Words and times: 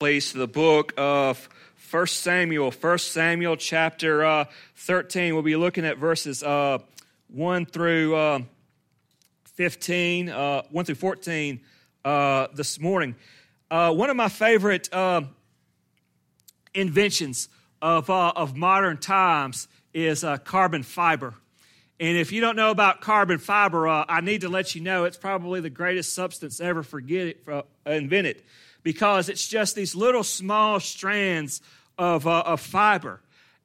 please, 0.00 0.32
to 0.32 0.38
the 0.38 0.48
book 0.48 0.94
of 0.96 1.46
1 1.90 2.06
Samuel, 2.06 2.70
1 2.70 2.98
Samuel 3.00 3.54
chapter 3.54 4.24
uh, 4.24 4.46
13. 4.76 5.34
We'll 5.34 5.42
be 5.42 5.56
looking 5.56 5.84
at 5.84 5.98
verses 5.98 6.42
uh, 6.42 6.78
1 7.28 7.66
through 7.66 8.14
uh, 8.14 8.38
15, 9.56 10.30
uh, 10.30 10.62
1 10.70 10.84
through 10.86 10.94
14 10.94 11.60
uh, 12.06 12.46
this 12.54 12.80
morning. 12.80 13.14
Uh, 13.70 13.92
one 13.92 14.08
of 14.08 14.16
my 14.16 14.30
favorite 14.30 14.88
inventions 16.72 17.50
of, 17.82 18.08
of 18.08 18.56
modern 18.56 18.96
times 18.96 19.68
is 19.92 20.24
carbon 20.44 20.82
fiber. 20.82 21.34
And 22.00 22.16
if 22.16 22.32
you 22.32 22.40
don't 22.40 22.56
know 22.56 22.70
about 22.70 23.02
carbon 23.02 23.36
fiber, 23.36 23.86
I 23.86 24.22
need 24.22 24.40
to 24.40 24.48
let 24.48 24.74
you 24.74 24.80
know 24.80 25.04
it's 25.04 25.18
probably 25.18 25.60
the 25.60 25.68
greatest 25.68 26.14
substance 26.14 26.58
ever 26.58 26.82
forget 26.82 27.26
it, 27.26 27.66
invented 27.84 28.42
because 28.82 29.28
it's 29.28 29.46
just 29.46 29.74
these 29.74 29.94
little 29.94 30.24
small 30.24 30.80
strands 30.80 31.60
of, 31.98 32.26
uh, 32.26 32.42
of 32.46 32.60
fiber. 32.60 33.20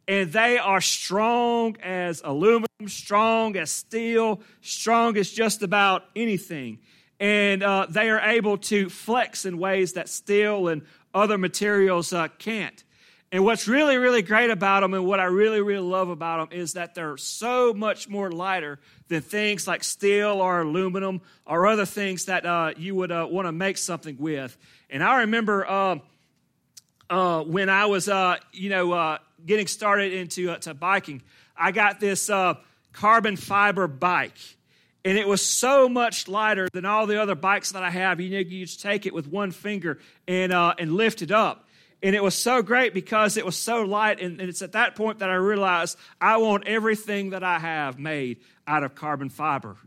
And 0.08 0.32
they 0.32 0.58
are 0.58 0.82
strong 0.82 1.78
as 1.82 2.22
aluminum, 2.24 2.68
strong 2.88 3.56
as 3.58 3.72
steel, 3.72 4.42
strong 4.62 5.18
as 5.18 5.32
just 5.32 5.64
about 5.64 6.04
anything. 6.16 6.80
And 7.20 7.64
uh, 7.64 7.88
they 7.90 8.10
are 8.10 8.20
able 8.20 8.58
to 8.58 8.90
flex 8.90 9.46
in 9.46 9.58
ways 9.58 9.94
that 9.94 10.10
steel 10.10 10.68
and 10.68 10.84
other 11.14 11.38
materials 11.38 12.14
uh, 12.14 12.28
can't. 12.38 12.84
And 13.32 13.44
what's 13.44 13.68
really, 13.68 13.98
really 13.98 14.22
great 14.22 14.50
about 14.50 14.82
them, 14.82 14.94
and 14.94 15.06
what 15.06 15.20
I 15.20 15.26
really, 15.26 15.60
really 15.62 15.86
love 15.86 16.10
about 16.10 16.50
them, 16.50 16.60
is 16.60 16.74
that 16.74 16.94
they're 16.94 17.18
so 17.18 17.74
much 17.74 18.08
more 18.08 18.32
lighter 18.32 18.80
than 19.08 19.22
things 19.22 19.68
like 19.68 19.84
steel 19.84 20.42
or 20.42 20.62
aluminum 20.62 21.22
or 21.46 21.68
other 21.68 21.86
things 21.86 22.26
that 22.26 22.46
uh, 22.46 22.74
you 22.78 22.96
would 22.96 23.12
uh, 23.12 23.28
want 23.30 23.48
to 23.48 23.52
make 23.52 23.78
something 23.78 24.18
with. 24.20 24.58
And 24.90 25.04
I 25.04 25.22
remember 25.22 25.66
uh, 25.68 25.98
uh, 27.10 27.44
when 27.44 27.70
I 27.70 27.86
was, 27.86 28.10
uh, 28.10 28.38
you 28.52 28.70
know, 28.70 28.92
uh, 28.94 29.18
getting 29.46 29.68
started 29.68 30.14
into 30.14 30.56
to 30.58 30.74
biking, 30.74 31.22
I 31.56 31.72
got 31.72 32.00
this 32.00 32.30
carbon 32.94 33.36
fiber 33.36 33.88
bike. 33.88 34.38
And 35.04 35.20
it 35.20 35.28
was 35.28 35.46
so 35.46 35.88
much 35.88 36.28
lighter 36.28 36.68
than 36.74 36.84
all 36.84 37.06
the 37.06 37.22
other 37.22 37.36
bikes 37.36 37.74
that 37.74 37.84
I 37.84 37.92
have. 37.92 38.20
You 38.20 38.32
know, 38.32 38.40
you 38.40 38.66
just 38.66 38.82
take 38.82 39.06
it 39.06 39.14
with 39.14 39.28
one 39.28 39.52
finger 39.52 40.00
and, 40.28 40.52
and 40.52 40.94
lift 40.94 41.22
it 41.22 41.30
up. 41.30 41.68
And 42.04 42.16
it 42.16 42.22
was 42.22 42.36
so 42.36 42.62
great 42.62 42.94
because 42.94 43.38
it 43.38 43.46
was 43.46 43.56
so 43.56 43.82
light. 43.82 44.20
And, 44.20 44.40
and 44.40 44.50
it's 44.50 44.62
at 44.62 44.74
that 44.74 44.96
point 44.96 45.20
that 45.20 45.30
I 45.30 45.36
realized 45.36 45.98
I 46.22 46.38
want 46.38 46.68
everything 46.68 47.32
that 47.32 47.44
I 47.44 47.60
have 47.60 47.98
made 47.98 48.38
out 48.68 48.84
of 48.84 48.96
carbon 48.96 49.30
fiber. 49.30 49.78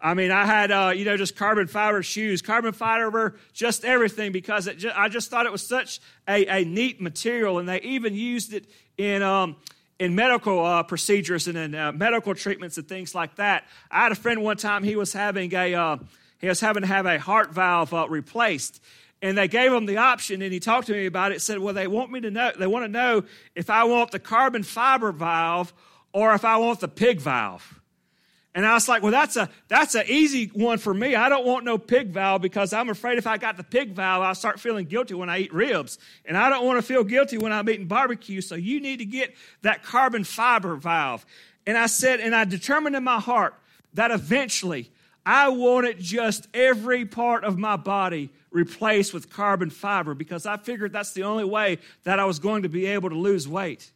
I 0.00 0.12
mean, 0.12 0.30
I 0.30 0.44
had, 0.44 0.70
uh, 0.70 0.92
you 0.94 1.06
know, 1.06 1.16
just 1.16 1.34
carbon 1.34 1.66
fiber 1.66 2.02
shoes, 2.02 2.42
carbon 2.42 2.74
fiber, 2.74 3.36
just 3.54 3.86
everything 3.86 4.32
because 4.32 4.66
just, 4.76 4.96
I 4.96 5.08
just 5.08 5.30
thought 5.30 5.46
it 5.46 5.52
was 5.52 5.66
such 5.66 5.98
a, 6.28 6.44
a 6.60 6.64
neat 6.64 7.00
material. 7.00 7.58
And 7.58 7.66
they 7.66 7.80
even 7.80 8.14
used 8.14 8.52
it 8.52 8.66
in, 8.98 9.22
um, 9.22 9.56
in 9.98 10.14
medical 10.14 10.64
uh, 10.64 10.82
procedures 10.82 11.48
and 11.48 11.56
in 11.56 11.74
uh, 11.74 11.92
medical 11.92 12.34
treatments 12.34 12.76
and 12.76 12.86
things 12.86 13.14
like 13.14 13.36
that. 13.36 13.64
I 13.90 14.02
had 14.02 14.12
a 14.12 14.16
friend 14.16 14.42
one 14.42 14.58
time, 14.58 14.84
he 14.84 14.94
was 14.94 15.14
having 15.14 15.54
a, 15.54 15.74
uh, 15.74 15.96
he 16.38 16.48
was 16.48 16.60
having 16.60 16.82
to 16.82 16.86
have 16.86 17.06
a 17.06 17.18
heart 17.18 17.52
valve 17.52 17.94
uh, 17.94 18.06
replaced. 18.06 18.82
And 19.24 19.38
they 19.38 19.48
gave 19.48 19.72
him 19.72 19.86
the 19.86 19.96
option, 19.96 20.42
and 20.42 20.52
he 20.52 20.60
talked 20.60 20.88
to 20.88 20.92
me 20.92 21.06
about 21.06 21.32
it. 21.32 21.40
Said, 21.40 21.58
"Well, 21.58 21.72
they 21.72 21.86
want 21.86 22.12
me 22.12 22.20
to 22.20 22.30
know. 22.30 22.52
They 22.58 22.66
want 22.66 22.84
to 22.84 22.90
know 22.90 23.24
if 23.54 23.70
I 23.70 23.84
want 23.84 24.10
the 24.10 24.18
carbon 24.18 24.62
fiber 24.62 25.12
valve 25.12 25.72
or 26.12 26.34
if 26.34 26.44
I 26.44 26.58
want 26.58 26.80
the 26.80 26.88
pig 26.88 27.22
valve." 27.22 27.80
And 28.54 28.66
I 28.66 28.74
was 28.74 28.86
like, 28.86 29.02
well, 29.02 29.10
that's 29.10 29.36
a 29.36 29.48
that's 29.66 29.94
an 29.94 30.04
easy 30.08 30.48
one 30.48 30.76
for 30.76 30.92
me. 30.92 31.14
I 31.14 31.30
don't 31.30 31.46
want 31.46 31.64
no 31.64 31.78
pig 31.78 32.10
valve 32.10 32.42
because 32.42 32.74
I'm 32.74 32.90
afraid 32.90 33.16
if 33.16 33.26
I 33.26 33.38
got 33.38 33.56
the 33.56 33.64
pig 33.64 33.94
valve, 33.94 34.22
I'll 34.22 34.34
start 34.34 34.60
feeling 34.60 34.84
guilty 34.84 35.14
when 35.14 35.30
I 35.30 35.38
eat 35.38 35.54
ribs. 35.54 35.98
And 36.26 36.36
I 36.36 36.50
don't 36.50 36.66
want 36.66 36.76
to 36.76 36.82
feel 36.82 37.02
guilty 37.02 37.38
when 37.38 37.50
I'm 37.50 37.66
eating 37.70 37.86
barbecue. 37.86 38.42
So 38.42 38.56
you 38.56 38.78
need 38.78 38.98
to 38.98 39.06
get 39.06 39.34
that 39.62 39.82
carbon 39.82 40.22
fiber 40.22 40.76
valve. 40.76 41.24
And 41.66 41.78
I 41.78 41.86
said, 41.86 42.20
and 42.20 42.34
I 42.34 42.44
determined 42.44 42.94
in 42.94 43.02
my 43.02 43.18
heart 43.18 43.54
that 43.94 44.10
eventually 44.10 44.92
I 45.26 45.48
wanted 45.48 45.98
just 45.98 46.46
every 46.52 47.06
part 47.06 47.42
of 47.42 47.58
my 47.58 47.76
body 47.76 48.30
replaced 48.54 49.12
with 49.12 49.28
carbon 49.28 49.68
fiber 49.68 50.14
because 50.14 50.46
I 50.46 50.56
figured 50.56 50.92
that's 50.92 51.12
the 51.12 51.24
only 51.24 51.44
way 51.44 51.78
that 52.04 52.20
I 52.20 52.24
was 52.24 52.38
going 52.38 52.62
to 52.62 52.68
be 52.68 52.86
able 52.86 53.10
to 53.10 53.18
lose 53.18 53.46
weight. 53.46 53.90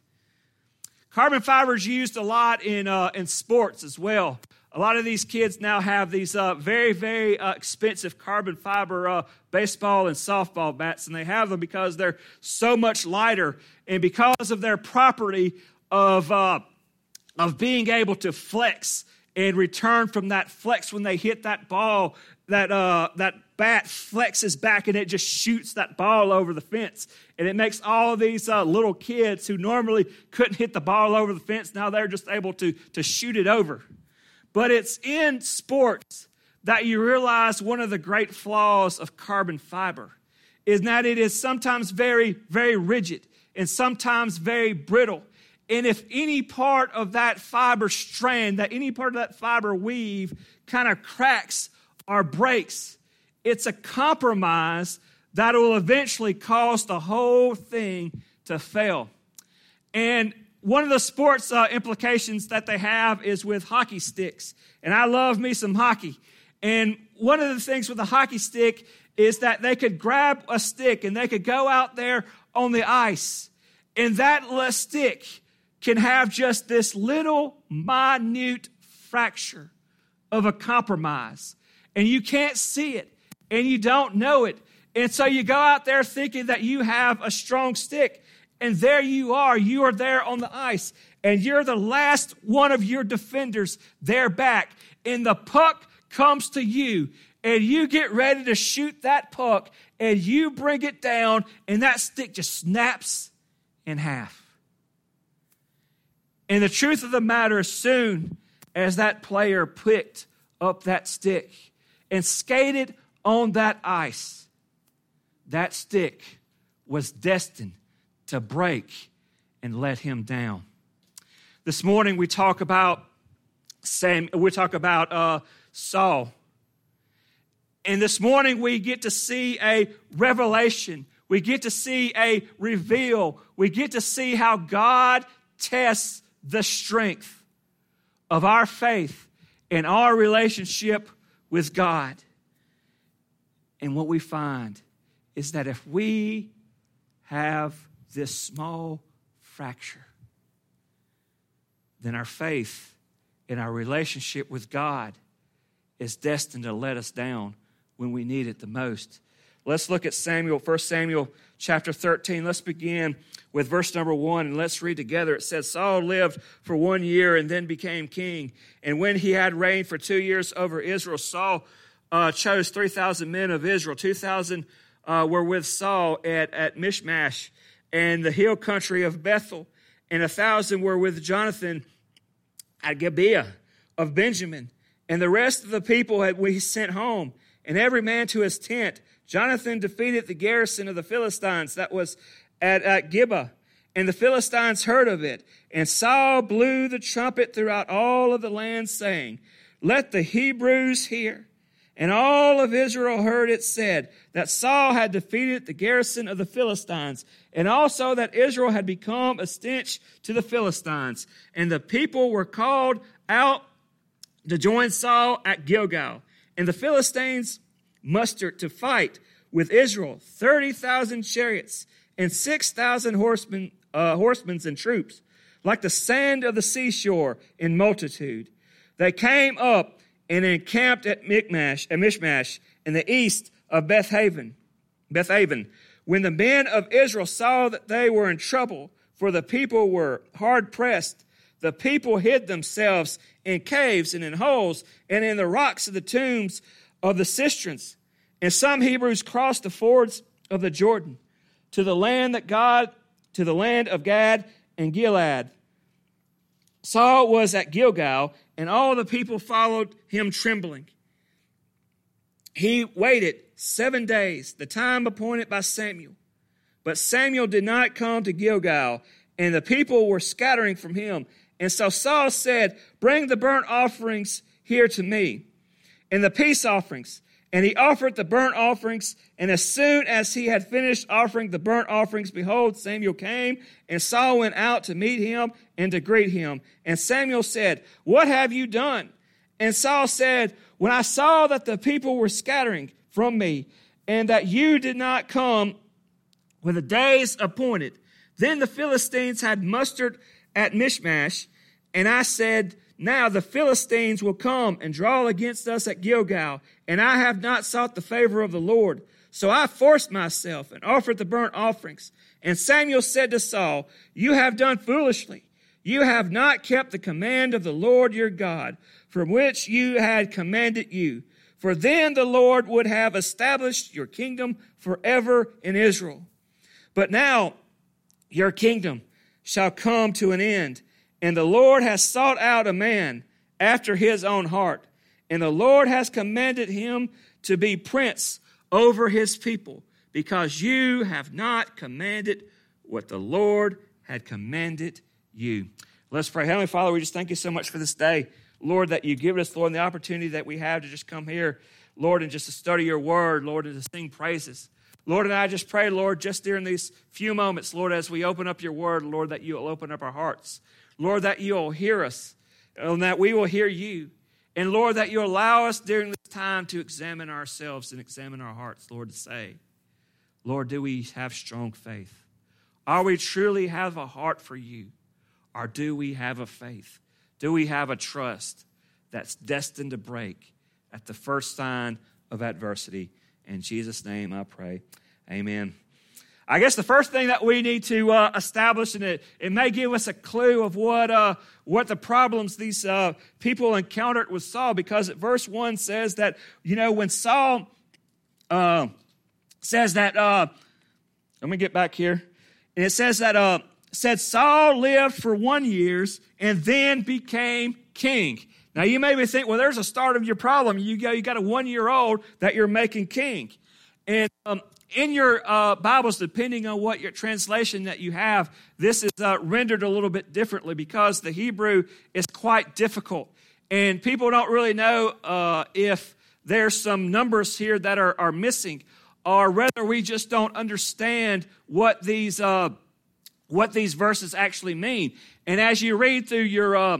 Carbon 1.10 1.40
fiber 1.40 1.74
is 1.74 1.86
used 1.86 2.16
a 2.16 2.22
lot 2.22 2.62
in, 2.62 2.86
uh, 2.88 3.10
in 3.14 3.26
sports 3.26 3.84
as 3.84 3.98
well. 3.98 4.40
A 4.72 4.78
lot 4.78 4.96
of 4.96 5.04
these 5.04 5.24
kids 5.24 5.60
now 5.60 5.80
have 5.80 6.10
these 6.10 6.36
uh, 6.36 6.54
very, 6.54 6.92
very 6.92 7.38
uh, 7.38 7.52
expensive 7.52 8.18
carbon 8.18 8.56
fiber 8.56 9.08
uh, 9.08 9.22
baseball 9.50 10.08
and 10.08 10.16
softball 10.16 10.76
bats, 10.76 11.06
and 11.06 11.16
they 11.16 11.24
have 11.24 11.48
them 11.48 11.60
because 11.60 11.96
they're 11.96 12.18
so 12.40 12.76
much 12.76 13.06
lighter 13.06 13.56
and 13.86 14.02
because 14.02 14.50
of 14.50 14.60
their 14.60 14.76
property 14.76 15.54
of, 15.90 16.30
uh, 16.30 16.60
of 17.38 17.56
being 17.56 17.88
able 17.88 18.16
to 18.16 18.32
flex 18.32 19.04
and 19.34 19.56
return 19.56 20.08
from 20.08 20.28
that 20.28 20.50
flex 20.50 20.92
when 20.92 21.04
they 21.04 21.16
hit 21.16 21.44
that 21.44 21.68
ball. 21.68 22.16
That, 22.48 22.70
uh, 22.70 23.08
that 23.16 23.34
bat 23.58 23.84
flexes 23.84 24.58
back 24.58 24.88
and 24.88 24.96
it 24.96 25.06
just 25.06 25.28
shoots 25.28 25.74
that 25.74 25.98
ball 25.98 26.32
over 26.32 26.54
the 26.54 26.62
fence. 26.62 27.06
And 27.36 27.46
it 27.46 27.54
makes 27.54 27.82
all 27.84 28.16
these 28.16 28.48
uh, 28.48 28.64
little 28.64 28.94
kids 28.94 29.46
who 29.46 29.58
normally 29.58 30.06
couldn't 30.30 30.56
hit 30.56 30.72
the 30.72 30.80
ball 30.80 31.14
over 31.14 31.34
the 31.34 31.40
fence, 31.40 31.74
now 31.74 31.90
they're 31.90 32.08
just 32.08 32.28
able 32.28 32.54
to, 32.54 32.72
to 32.72 33.02
shoot 33.02 33.36
it 33.36 33.46
over. 33.46 33.82
But 34.54 34.70
it's 34.70 34.98
in 35.02 35.42
sports 35.42 36.28
that 36.64 36.86
you 36.86 37.02
realize 37.02 37.60
one 37.60 37.80
of 37.80 37.90
the 37.90 37.98
great 37.98 38.34
flaws 38.34 38.98
of 38.98 39.16
carbon 39.16 39.58
fiber 39.58 40.12
is 40.64 40.82
that 40.82 41.06
it 41.06 41.18
is 41.18 41.38
sometimes 41.38 41.90
very, 41.90 42.32
very 42.50 42.76
rigid 42.76 43.26
and 43.56 43.68
sometimes 43.68 44.38
very 44.38 44.72
brittle. 44.72 45.22
And 45.70 45.86
if 45.86 46.04
any 46.10 46.42
part 46.42 46.92
of 46.92 47.12
that 47.12 47.40
fiber 47.40 47.88
strand, 47.88 48.58
that 48.58 48.72
any 48.72 48.92
part 48.92 49.16
of 49.16 49.20
that 49.20 49.34
fiber 49.34 49.74
weave 49.74 50.38
kind 50.66 50.86
of 50.86 51.02
cracks 51.02 51.70
or 52.06 52.22
breaks, 52.22 52.97
it's 53.48 53.66
a 53.66 53.72
compromise 53.72 55.00
that 55.34 55.54
will 55.54 55.76
eventually 55.76 56.34
cause 56.34 56.86
the 56.86 57.00
whole 57.00 57.54
thing 57.54 58.22
to 58.44 58.58
fail. 58.58 59.08
And 59.94 60.34
one 60.60 60.82
of 60.82 60.90
the 60.90 60.98
sports 60.98 61.52
uh, 61.52 61.66
implications 61.70 62.48
that 62.48 62.66
they 62.66 62.78
have 62.78 63.24
is 63.24 63.44
with 63.44 63.64
hockey 63.64 63.98
sticks. 63.98 64.54
And 64.82 64.92
I 64.92 65.04
love 65.06 65.38
me 65.38 65.54
some 65.54 65.74
hockey. 65.74 66.18
And 66.62 66.96
one 67.16 67.40
of 67.40 67.48
the 67.54 67.60
things 67.60 67.88
with 67.88 67.98
a 68.00 68.04
hockey 68.04 68.38
stick 68.38 68.86
is 69.16 69.38
that 69.38 69.62
they 69.62 69.76
could 69.76 69.98
grab 69.98 70.44
a 70.48 70.58
stick 70.58 71.04
and 71.04 71.16
they 71.16 71.28
could 71.28 71.44
go 71.44 71.68
out 71.68 71.96
there 71.96 72.24
on 72.54 72.72
the 72.72 72.88
ice. 72.88 73.50
And 73.96 74.16
that 74.16 74.44
stick 74.72 75.24
can 75.80 75.96
have 75.96 76.28
just 76.28 76.68
this 76.68 76.94
little 76.94 77.56
minute 77.70 78.68
fracture 78.80 79.70
of 80.30 80.44
a 80.46 80.52
compromise. 80.52 81.56
And 81.94 82.06
you 82.06 82.20
can't 82.20 82.56
see 82.56 82.96
it 82.96 83.12
and 83.50 83.66
you 83.66 83.78
don't 83.78 84.16
know 84.16 84.44
it. 84.44 84.58
And 84.94 85.12
so 85.12 85.26
you 85.26 85.42
go 85.42 85.54
out 85.54 85.84
there 85.84 86.02
thinking 86.02 86.46
that 86.46 86.62
you 86.62 86.82
have 86.82 87.22
a 87.22 87.30
strong 87.30 87.74
stick. 87.74 88.24
And 88.60 88.76
there 88.76 89.00
you 89.00 89.34
are. 89.34 89.56
You 89.56 89.84
are 89.84 89.92
there 89.92 90.22
on 90.22 90.40
the 90.40 90.54
ice. 90.54 90.92
And 91.22 91.40
you're 91.40 91.64
the 91.64 91.76
last 91.76 92.34
one 92.42 92.72
of 92.72 92.82
your 92.82 93.04
defenders 93.04 93.78
there 94.02 94.28
back. 94.28 94.72
And 95.04 95.24
the 95.24 95.34
puck 95.34 95.88
comes 96.10 96.50
to 96.50 96.60
you. 96.60 97.10
And 97.44 97.62
you 97.62 97.86
get 97.86 98.12
ready 98.12 98.44
to 98.44 98.54
shoot 98.54 99.02
that 99.02 99.30
puck. 99.30 99.70
And 100.00 100.18
you 100.18 100.50
bring 100.50 100.82
it 100.82 101.00
down. 101.00 101.44
And 101.68 101.82
that 101.82 102.00
stick 102.00 102.34
just 102.34 102.54
snaps 102.54 103.30
in 103.86 103.98
half. 103.98 104.44
And 106.48 106.62
the 106.62 106.68
truth 106.68 107.04
of 107.04 107.10
the 107.10 107.20
matter, 107.20 107.60
is, 107.60 107.70
soon 107.70 108.38
as 108.74 108.96
that 108.96 109.22
player 109.22 109.66
picked 109.66 110.26
up 110.60 110.84
that 110.84 111.06
stick 111.06 111.52
and 112.10 112.24
skated 112.24 112.94
on 113.28 113.52
that 113.52 113.78
ice, 113.84 114.46
that 115.48 115.74
stick 115.74 116.22
was 116.86 117.12
destined 117.12 117.74
to 118.26 118.40
break 118.40 119.10
and 119.62 119.78
let 119.78 119.98
him 119.98 120.22
down. 120.22 120.64
This 121.64 121.84
morning 121.84 122.16
we 122.16 122.26
talk 122.26 122.62
about 122.62 123.04
Sam. 123.82 124.30
We 124.32 124.50
talk 124.50 124.72
about 124.72 125.12
uh, 125.12 125.40
Saul, 125.72 126.32
and 127.84 128.00
this 128.00 128.18
morning 128.18 128.62
we 128.62 128.78
get 128.78 129.02
to 129.02 129.10
see 129.10 129.58
a 129.60 129.90
revelation. 130.16 131.04
We 131.28 131.42
get 131.42 131.62
to 131.62 131.70
see 131.70 132.14
a 132.16 132.42
reveal. 132.58 133.38
We 133.56 133.68
get 133.68 133.90
to 133.90 134.00
see 134.00 134.36
how 134.36 134.56
God 134.56 135.26
tests 135.58 136.22
the 136.42 136.62
strength 136.62 137.42
of 138.30 138.46
our 138.46 138.64
faith 138.64 139.26
and 139.70 139.86
our 139.86 140.16
relationship 140.16 141.10
with 141.50 141.74
God. 141.74 142.16
And 143.80 143.94
what 143.94 144.06
we 144.06 144.18
find 144.18 144.80
is 145.36 145.52
that 145.52 145.66
if 145.66 145.86
we 145.86 146.50
have 147.24 147.74
this 148.14 148.34
small 148.34 149.02
fracture, 149.40 150.06
then 152.00 152.14
our 152.14 152.24
faith 152.24 152.94
in 153.48 153.58
our 153.58 153.72
relationship 153.72 154.50
with 154.50 154.70
God 154.70 155.14
is 155.98 156.16
destined 156.16 156.64
to 156.64 156.72
let 156.72 156.96
us 156.96 157.10
down 157.10 157.54
when 157.96 158.12
we 158.12 158.24
need 158.24 158.46
it 158.46 158.60
the 158.60 158.66
most. 158.66 159.20
Let's 159.64 159.90
look 159.90 160.06
at 160.06 160.14
Samuel, 160.14 160.60
1 160.64 160.78
Samuel 160.78 161.28
chapter 161.58 161.92
13. 161.92 162.44
Let's 162.44 162.60
begin 162.60 163.16
with 163.52 163.68
verse 163.68 163.94
number 163.94 164.14
one 164.14 164.46
and 164.46 164.56
let's 164.56 164.80
read 164.80 164.96
together. 164.96 165.34
It 165.34 165.42
says, 165.42 165.70
Saul 165.70 166.00
lived 166.00 166.40
for 166.62 166.74
one 166.74 167.02
year 167.02 167.36
and 167.36 167.50
then 167.50 167.66
became 167.66 168.08
king. 168.08 168.52
And 168.82 168.98
when 168.98 169.16
he 169.16 169.32
had 169.32 169.54
reigned 169.54 169.86
for 169.86 169.98
two 169.98 170.20
years 170.20 170.54
over 170.56 170.80
Israel, 170.80 171.18
Saul 171.18 171.66
uh, 172.10 172.32
chose 172.32 172.70
3,000 172.70 173.30
men 173.30 173.50
of 173.50 173.64
Israel. 173.64 173.96
2,000 173.96 174.64
uh, 175.04 175.26
were 175.28 175.44
with 175.44 175.66
Saul 175.66 176.18
at, 176.24 176.52
at 176.52 176.78
Michmash 176.78 177.52
and 177.92 178.24
the 178.24 178.30
hill 178.30 178.56
country 178.56 179.02
of 179.02 179.22
Bethel, 179.22 179.66
and 180.10 180.22
a 180.22 180.28
thousand 180.28 180.82
were 180.82 180.98
with 180.98 181.22
Jonathan 181.22 181.84
at 182.82 182.98
Gibeah 182.98 183.54
of 183.96 184.14
Benjamin. 184.14 184.70
And 185.08 185.22
the 185.22 185.30
rest 185.30 185.64
of 185.64 185.70
the 185.70 185.80
people 185.80 186.22
had 186.22 186.38
we 186.38 186.58
sent 186.58 186.92
home, 186.92 187.32
and 187.64 187.78
every 187.78 188.02
man 188.02 188.26
to 188.28 188.40
his 188.40 188.58
tent. 188.58 189.00
Jonathan 189.26 189.78
defeated 189.78 190.26
the 190.26 190.34
garrison 190.34 190.88
of 190.88 190.94
the 190.94 191.02
Philistines 191.02 191.74
that 191.74 191.92
was 191.92 192.16
at, 192.60 192.82
at 192.82 193.10
Gibeah, 193.10 193.52
and 193.94 194.08
the 194.08 194.12
Philistines 194.12 194.84
heard 194.84 195.08
of 195.08 195.24
it. 195.24 195.44
And 195.70 195.88
Saul 195.88 196.42
blew 196.42 196.88
the 196.88 196.98
trumpet 196.98 197.54
throughout 197.54 197.90
all 197.90 198.32
of 198.32 198.40
the 198.40 198.50
land, 198.50 198.88
saying, 198.88 199.40
Let 199.82 200.12
the 200.12 200.22
Hebrews 200.22 201.06
hear. 201.06 201.46
And 202.00 202.12
all 202.12 202.60
of 202.60 202.72
Israel 202.72 203.22
heard 203.22 203.50
it 203.50 203.64
said 203.64 204.10
that 204.32 204.48
Saul 204.48 204.94
had 204.94 205.10
defeated 205.10 205.66
the 205.66 205.72
garrison 205.72 206.28
of 206.28 206.38
the 206.38 206.46
Philistines, 206.46 207.24
and 207.52 207.66
also 207.66 208.14
that 208.14 208.36
Israel 208.36 208.70
had 208.70 208.86
become 208.86 209.40
a 209.40 209.48
stench 209.48 210.00
to 210.22 210.32
the 210.32 210.40
Philistines. 210.40 211.26
And 211.54 211.72
the 211.72 211.80
people 211.80 212.30
were 212.30 212.44
called 212.44 213.00
out 213.28 213.64
to 214.48 214.56
join 214.56 214.90
Saul 214.90 215.42
at 215.44 215.66
Gilgal. 215.66 216.22
And 216.56 216.68
the 216.68 216.72
Philistines 216.72 217.58
mustered 218.00 218.60
to 218.60 218.70
fight 218.70 219.18
with 219.50 219.72
Israel 219.72 220.18
30,000 220.20 221.22
chariots 221.22 221.86
and 222.16 222.30
6,000 222.30 223.14
horsemen, 223.14 223.72
uh, 223.92 224.14
horsemen 224.14 224.60
and 224.64 224.76
troops, 224.76 225.20
like 225.64 225.80
the 225.80 225.90
sand 225.90 226.44
of 226.44 226.54
the 226.54 226.62
seashore 226.62 227.38
in 227.58 227.76
multitude. 227.76 228.50
They 228.98 229.10
came 229.10 229.58
up 229.58 229.97
and 230.28 230.44
encamped 230.44 231.06
at 231.06 231.26
Michmash, 231.26 231.86
at 231.90 231.98
Mishmash 231.98 232.58
in 232.84 232.92
the 232.92 233.10
east 233.10 233.50
of 233.70 233.86
Bethaven. 233.86 234.54
Bethaven. 235.12 235.70
When 236.04 236.22
the 236.22 236.30
men 236.30 236.66
of 236.66 236.90
Israel 236.92 237.26
saw 237.26 237.68
that 237.68 237.88
they 237.88 238.08
were 238.10 238.30
in 238.30 238.38
trouble, 238.38 238.90
for 239.14 239.30
the 239.30 239.42
people 239.42 239.90
were 239.90 240.22
hard 240.36 240.72
pressed, 240.72 241.24
the 241.60 241.72
people 241.72 242.18
hid 242.18 242.46
themselves 242.46 243.18
in 243.44 243.60
caves 243.60 244.14
and 244.14 244.22
in 244.22 244.34
holes 244.34 244.84
and 245.10 245.24
in 245.24 245.36
the 245.36 245.46
rocks 245.46 245.88
of 245.88 245.94
the 245.94 246.00
tombs 246.00 246.62
of 247.02 247.18
the 247.18 247.24
cisterns. 247.24 247.96
And 248.40 248.52
some 248.52 248.80
Hebrews 248.80 249.22
crossed 249.22 249.64
the 249.64 249.70
fords 249.70 250.22
of 250.50 250.60
the 250.60 250.70
Jordan 250.70 251.18
to 251.72 251.82
the 251.82 251.96
land 251.96 252.34
that 252.34 252.46
God, 252.46 252.90
to 253.34 253.44
the 253.44 253.54
land 253.54 253.88
of 253.88 254.04
Gad 254.04 254.44
and 254.76 254.92
Gilead. 254.92 255.50
Saul 256.88 257.28
was 257.28 257.54
at 257.54 257.70
Gilgal 257.70 258.32
and 258.56 258.70
all 258.70 258.96
the 258.96 259.04
people 259.04 259.38
followed 259.38 259.94
him 260.06 260.30
trembling. 260.30 260.88
He 262.54 262.86
waited 262.86 263.36
seven 263.56 264.06
days, 264.06 264.54
the 264.54 264.64
time 264.64 265.06
appointed 265.06 265.50
by 265.50 265.60
Samuel. 265.60 266.14
But 266.84 266.96
Samuel 266.96 267.46
did 267.46 267.62
not 267.62 267.94
come 267.94 268.22
to 268.22 268.32
Gilgal, 268.32 269.02
and 269.38 269.54
the 269.54 269.60
people 269.60 270.08
were 270.08 270.18
scattering 270.18 270.76
from 270.76 270.94
him. 270.94 271.26
And 271.60 271.70
so 271.70 271.90
Saul 271.90 272.30
said, 272.30 272.78
Bring 273.00 273.26
the 273.26 273.36
burnt 273.36 273.66
offerings 273.68 274.40
here 274.62 274.88
to 274.88 275.02
me, 275.02 275.44
and 276.10 276.24
the 276.24 276.30
peace 276.30 276.64
offerings. 276.64 277.20
And 277.52 277.64
he 277.64 277.74
offered 277.76 278.16
the 278.16 278.24
burnt 278.24 278.54
offerings. 278.56 279.16
And 279.38 279.50
as 279.50 279.64
soon 279.64 280.06
as 280.06 280.34
he 280.34 280.46
had 280.46 280.68
finished 280.68 281.06
offering 281.08 281.50
the 281.50 281.58
burnt 281.58 281.88
offerings, 281.88 282.30
behold, 282.30 282.76
Samuel 282.76 283.14
came, 283.14 283.58
and 283.88 284.02
Saul 284.02 284.40
went 284.40 284.54
out 284.54 284.84
to 284.84 284.94
meet 284.94 285.20
him 285.20 285.52
and 285.78 285.90
to 285.92 286.00
greet 286.00 286.30
him. 286.30 286.60
And 286.84 286.98
Samuel 286.98 287.42
said, 287.42 287.84
What 288.04 288.28
have 288.28 288.52
you 288.52 288.66
done? 288.66 289.10
And 289.58 289.74
Saul 289.74 290.06
said, 290.06 290.54
When 290.76 290.92
I 290.92 291.02
saw 291.02 291.46
that 291.46 291.64
the 291.64 291.78
people 291.78 292.16
were 292.16 292.28
scattering 292.28 292.92
from 293.10 293.38
me, 293.38 293.66
and 294.06 294.28
that 294.28 294.46
you 294.46 294.78
did 294.78 294.96
not 294.96 295.28
come 295.28 295.76
when 296.62 296.74
the 296.74 296.82
days 296.82 297.36
appointed, 297.40 297.98
then 298.38 298.58
the 298.58 298.66
Philistines 298.66 299.40
had 299.40 299.62
mustered 299.62 300.18
at 300.54 300.74
Michmash, 300.74 301.46
and 301.94 302.08
I 302.08 302.22
said, 302.22 302.76
now 302.98 303.28
the 303.28 303.40
Philistines 303.40 304.22
will 304.22 304.34
come 304.34 304.76
and 304.80 304.92
draw 304.92 305.28
against 305.28 305.68
us 305.68 305.86
at 305.86 306.00
Gilgal, 306.00 306.60
and 306.88 307.00
I 307.00 307.18
have 307.18 307.40
not 307.40 307.64
sought 307.64 307.94
the 307.94 308.00
favor 308.00 308.42
of 308.42 308.50
the 308.50 308.60
Lord. 308.60 309.02
So 309.30 309.50
I 309.50 309.68
forced 309.68 310.10
myself 310.10 310.72
and 310.72 310.82
offered 310.82 311.18
the 311.18 311.24
burnt 311.24 311.54
offerings. 311.54 312.10
And 312.42 312.58
Samuel 312.58 313.02
said 313.02 313.30
to 313.30 313.38
Saul, 313.38 313.88
You 314.14 314.32
have 314.32 314.56
done 314.56 314.78
foolishly. 314.78 315.44
You 315.84 316.02
have 316.02 316.32
not 316.32 316.64
kept 316.64 316.90
the 316.90 316.98
command 316.98 317.54
of 317.54 317.62
the 317.62 317.72
Lord 317.72 318.14
your 318.14 318.30
God, 318.30 318.76
from 319.08 319.30
which 319.30 319.68
you 319.68 320.00
had 320.00 320.32
commanded 320.32 320.92
you. 320.92 321.22
For 321.56 321.74
then 321.74 322.14
the 322.14 322.24
Lord 322.24 322.66
would 322.66 322.86
have 322.86 323.14
established 323.14 323.94
your 323.94 324.06
kingdom 324.06 324.56
forever 324.78 325.54
in 325.62 325.76
Israel. 325.76 326.26
But 326.94 327.10
now 327.10 327.54
your 328.28 328.50
kingdom 328.50 329.02
shall 329.42 329.70
come 329.70 330.12
to 330.14 330.32
an 330.32 330.40
end 330.40 330.82
and 331.20 331.36
the 331.36 331.44
Lord 331.44 331.82
has 331.82 332.02
sought 332.02 332.38
out 332.38 332.66
a 332.66 332.72
man 332.72 333.24
after 333.60 333.96
his 333.96 334.24
own 334.24 334.46
heart, 334.46 334.86
and 335.28 335.42
the 335.42 335.50
Lord 335.50 335.88
has 335.88 336.10
commanded 336.10 336.68
him 336.68 337.10
to 337.42 337.56
be 337.56 337.76
prince 337.76 338.40
over 338.70 339.08
his 339.08 339.36
people, 339.36 339.82
because 340.12 340.60
you 340.60 341.04
have 341.04 341.32
not 341.32 341.76
commanded 341.76 342.44
what 342.82 343.08
the 343.08 343.18
Lord 343.18 343.78
had 344.02 344.24
commanded 344.24 345.00
you. 345.34 345.68
Let's 346.10 346.30
pray. 346.30 346.46
Heavenly 346.46 346.66
Father, 346.66 346.90
we 346.92 347.00
just 347.00 347.12
thank 347.12 347.30
you 347.30 347.36
so 347.36 347.50
much 347.50 347.70
for 347.70 347.78
this 347.78 347.94
day. 347.94 348.28
Lord, 348.60 348.88
that 348.88 349.04
you 349.04 349.14
give 349.14 349.38
us, 349.38 349.54
Lord, 349.54 349.68
and 349.68 349.74
the 349.74 349.80
opportunity 349.80 350.28
that 350.28 350.46
we 350.46 350.58
have 350.58 350.82
to 350.82 350.88
just 350.88 351.06
come 351.06 351.26
here, 351.26 351.60
Lord, 351.96 352.22
and 352.22 352.32
just 352.32 352.46
to 352.46 352.52
study 352.52 352.84
your 352.84 352.98
word, 352.98 353.44
Lord, 353.44 353.66
and 353.66 353.80
to 353.80 353.88
sing 353.92 354.08
praises. 354.08 354.70
Lord, 355.06 355.26
and 355.26 355.34
I 355.34 355.46
just 355.46 355.68
pray, 355.68 355.90
Lord, 355.90 356.20
just 356.20 356.44
during 356.44 356.64
these 356.64 356.90
few 357.10 357.34
moments, 357.34 357.72
Lord, 357.72 357.92
as 357.92 358.10
we 358.10 358.24
open 358.24 358.46
up 358.46 358.62
your 358.62 358.72
word, 358.72 359.04
Lord, 359.04 359.30
that 359.30 359.42
you'll 359.42 359.68
open 359.68 359.92
up 359.92 360.02
our 360.02 360.12
hearts. 360.12 360.60
Lord, 360.98 361.22
that 361.22 361.40
you'll 361.40 361.70
hear 361.70 362.04
us 362.04 362.34
and 362.76 363.02
that 363.02 363.18
we 363.18 363.32
will 363.32 363.44
hear 363.44 363.66
you. 363.66 364.10
And 364.56 364.72
Lord, 364.72 364.96
that 364.96 365.10
you 365.10 365.22
allow 365.22 365.66
us 365.66 365.78
during 365.80 366.08
this 366.08 366.32
time 366.32 366.66
to 366.66 366.80
examine 366.80 367.30
ourselves 367.30 367.92
and 367.92 368.00
examine 368.00 368.40
our 368.40 368.54
hearts, 368.54 368.90
Lord, 368.90 369.10
to 369.10 369.16
say, 369.16 369.56
Lord, 370.44 370.68
do 370.68 370.82
we 370.82 371.02
have 371.14 371.32
strong 371.32 371.72
faith? 371.72 372.24
Are 372.86 373.04
we 373.04 373.16
truly 373.16 373.66
have 373.68 373.96
a 373.96 374.06
heart 374.06 374.40
for 374.40 374.56
you? 374.56 374.88
Or 375.54 375.66
do 375.66 375.94
we 375.94 376.14
have 376.14 376.38
a 376.38 376.46
faith? 376.46 377.00
Do 377.38 377.52
we 377.52 377.66
have 377.66 377.90
a 377.90 377.96
trust 377.96 378.64
that's 379.10 379.34
destined 379.34 379.92
to 379.92 379.98
break 379.98 380.54
at 380.92 381.06
the 381.06 381.14
first 381.14 381.54
sign 381.54 381.98
of 382.30 382.42
adversity? 382.42 383.10
In 383.46 383.60
Jesus' 383.60 384.04
name 384.04 384.32
I 384.32 384.44
pray. 384.44 384.82
Amen. 385.30 385.74
I 386.50 386.60
guess 386.60 386.76
the 386.76 386.82
first 386.82 387.12
thing 387.12 387.26
that 387.28 387.44
we 387.44 387.60
need 387.60 387.84
to 387.84 388.10
uh, 388.10 388.30
establish, 388.34 388.94
and 388.94 389.04
it, 389.04 389.22
it 389.38 389.52
may 389.52 389.70
give 389.70 389.92
us 389.92 390.08
a 390.08 390.14
clue 390.14 390.62
of 390.62 390.76
what, 390.76 391.10
uh, 391.10 391.34
what 391.64 391.88
the 391.88 391.96
problems 391.96 392.56
these 392.56 392.86
uh, 392.86 393.12
people 393.38 393.74
encountered 393.74 394.30
with 394.30 394.42
Saul, 394.42 394.72
because 394.72 395.10
verse 395.10 395.46
1 395.46 395.76
says 395.76 396.14
that, 396.14 396.38
you 396.62 396.74
know, 396.74 396.90
when 396.90 397.10
Saul 397.10 397.68
uh, 398.50 398.86
says 399.60 399.92
that, 399.94 400.16
uh, 400.16 400.46
let 401.42 401.50
me 401.50 401.58
get 401.58 401.74
back 401.74 401.94
here, 401.94 402.22
and 402.74 402.86
it 402.86 402.90
says 402.90 403.18
that, 403.18 403.36
uh, 403.36 403.58
said 403.92 404.18
Saul 404.18 404.78
lived 404.78 405.16
for 405.16 405.34
one 405.34 405.66
years 405.66 406.18
and 406.40 406.64
then 406.64 407.02
became 407.02 407.76
king. 407.92 408.40
Now 408.74 408.84
you 408.84 409.00
maybe 409.00 409.26
think, 409.26 409.48
well, 409.48 409.58
there's 409.58 409.78
a 409.78 409.84
start 409.84 410.16
of 410.16 410.24
your 410.24 410.36
problem. 410.36 410.78
You 410.78 410.96
go, 410.96 411.10
you 411.10 411.20
got 411.20 411.36
a 411.36 411.40
one 411.40 411.66
year 411.66 411.88
old 411.88 412.22
that 412.38 412.54
you're 412.54 412.68
making 412.68 413.08
king. 413.08 413.50
And 414.06 414.30
um, 414.46 414.62
in 414.94 415.12
your 415.12 415.42
uh, 415.44 415.74
Bibles, 415.76 416.18
depending 416.18 416.66
on 416.66 416.80
what 416.80 417.00
your 417.00 417.10
translation 417.10 417.84
that 417.84 418.00
you 418.00 418.12
have, 418.12 418.54
this 418.78 419.02
is 419.02 419.12
uh, 419.20 419.38
rendered 419.40 419.82
a 419.82 419.88
little 419.88 420.10
bit 420.10 420.32
differently 420.32 420.74
because 420.74 421.20
the 421.20 421.30
Hebrew 421.30 421.84
is 422.14 422.26
quite 422.26 422.74
difficult. 422.74 423.30
And 423.70 424.02
people 424.02 424.30
don't 424.30 424.50
really 424.50 424.74
know 424.74 425.14
uh, 425.22 425.64
if 425.74 426.16
there's 426.44 426.80
some 426.80 427.10
numbers 427.10 427.58
here 427.58 427.78
that 427.78 427.98
are, 427.98 428.18
are 428.18 428.32
missing, 428.32 428.82
or 429.26 429.50
whether 429.50 429.84
we 429.84 430.00
just 430.00 430.30
don't 430.30 430.56
understand 430.56 431.46
what 431.66 432.02
these, 432.02 432.40
uh, 432.40 432.70
what 433.48 433.72
these 433.72 433.92
verses 433.92 434.34
actually 434.34 434.74
mean. 434.74 435.12
And 435.46 435.60
as 435.60 435.82
you 435.82 435.96
read 435.96 436.28
through 436.28 436.40
your 436.40 436.76
uh, 436.76 436.98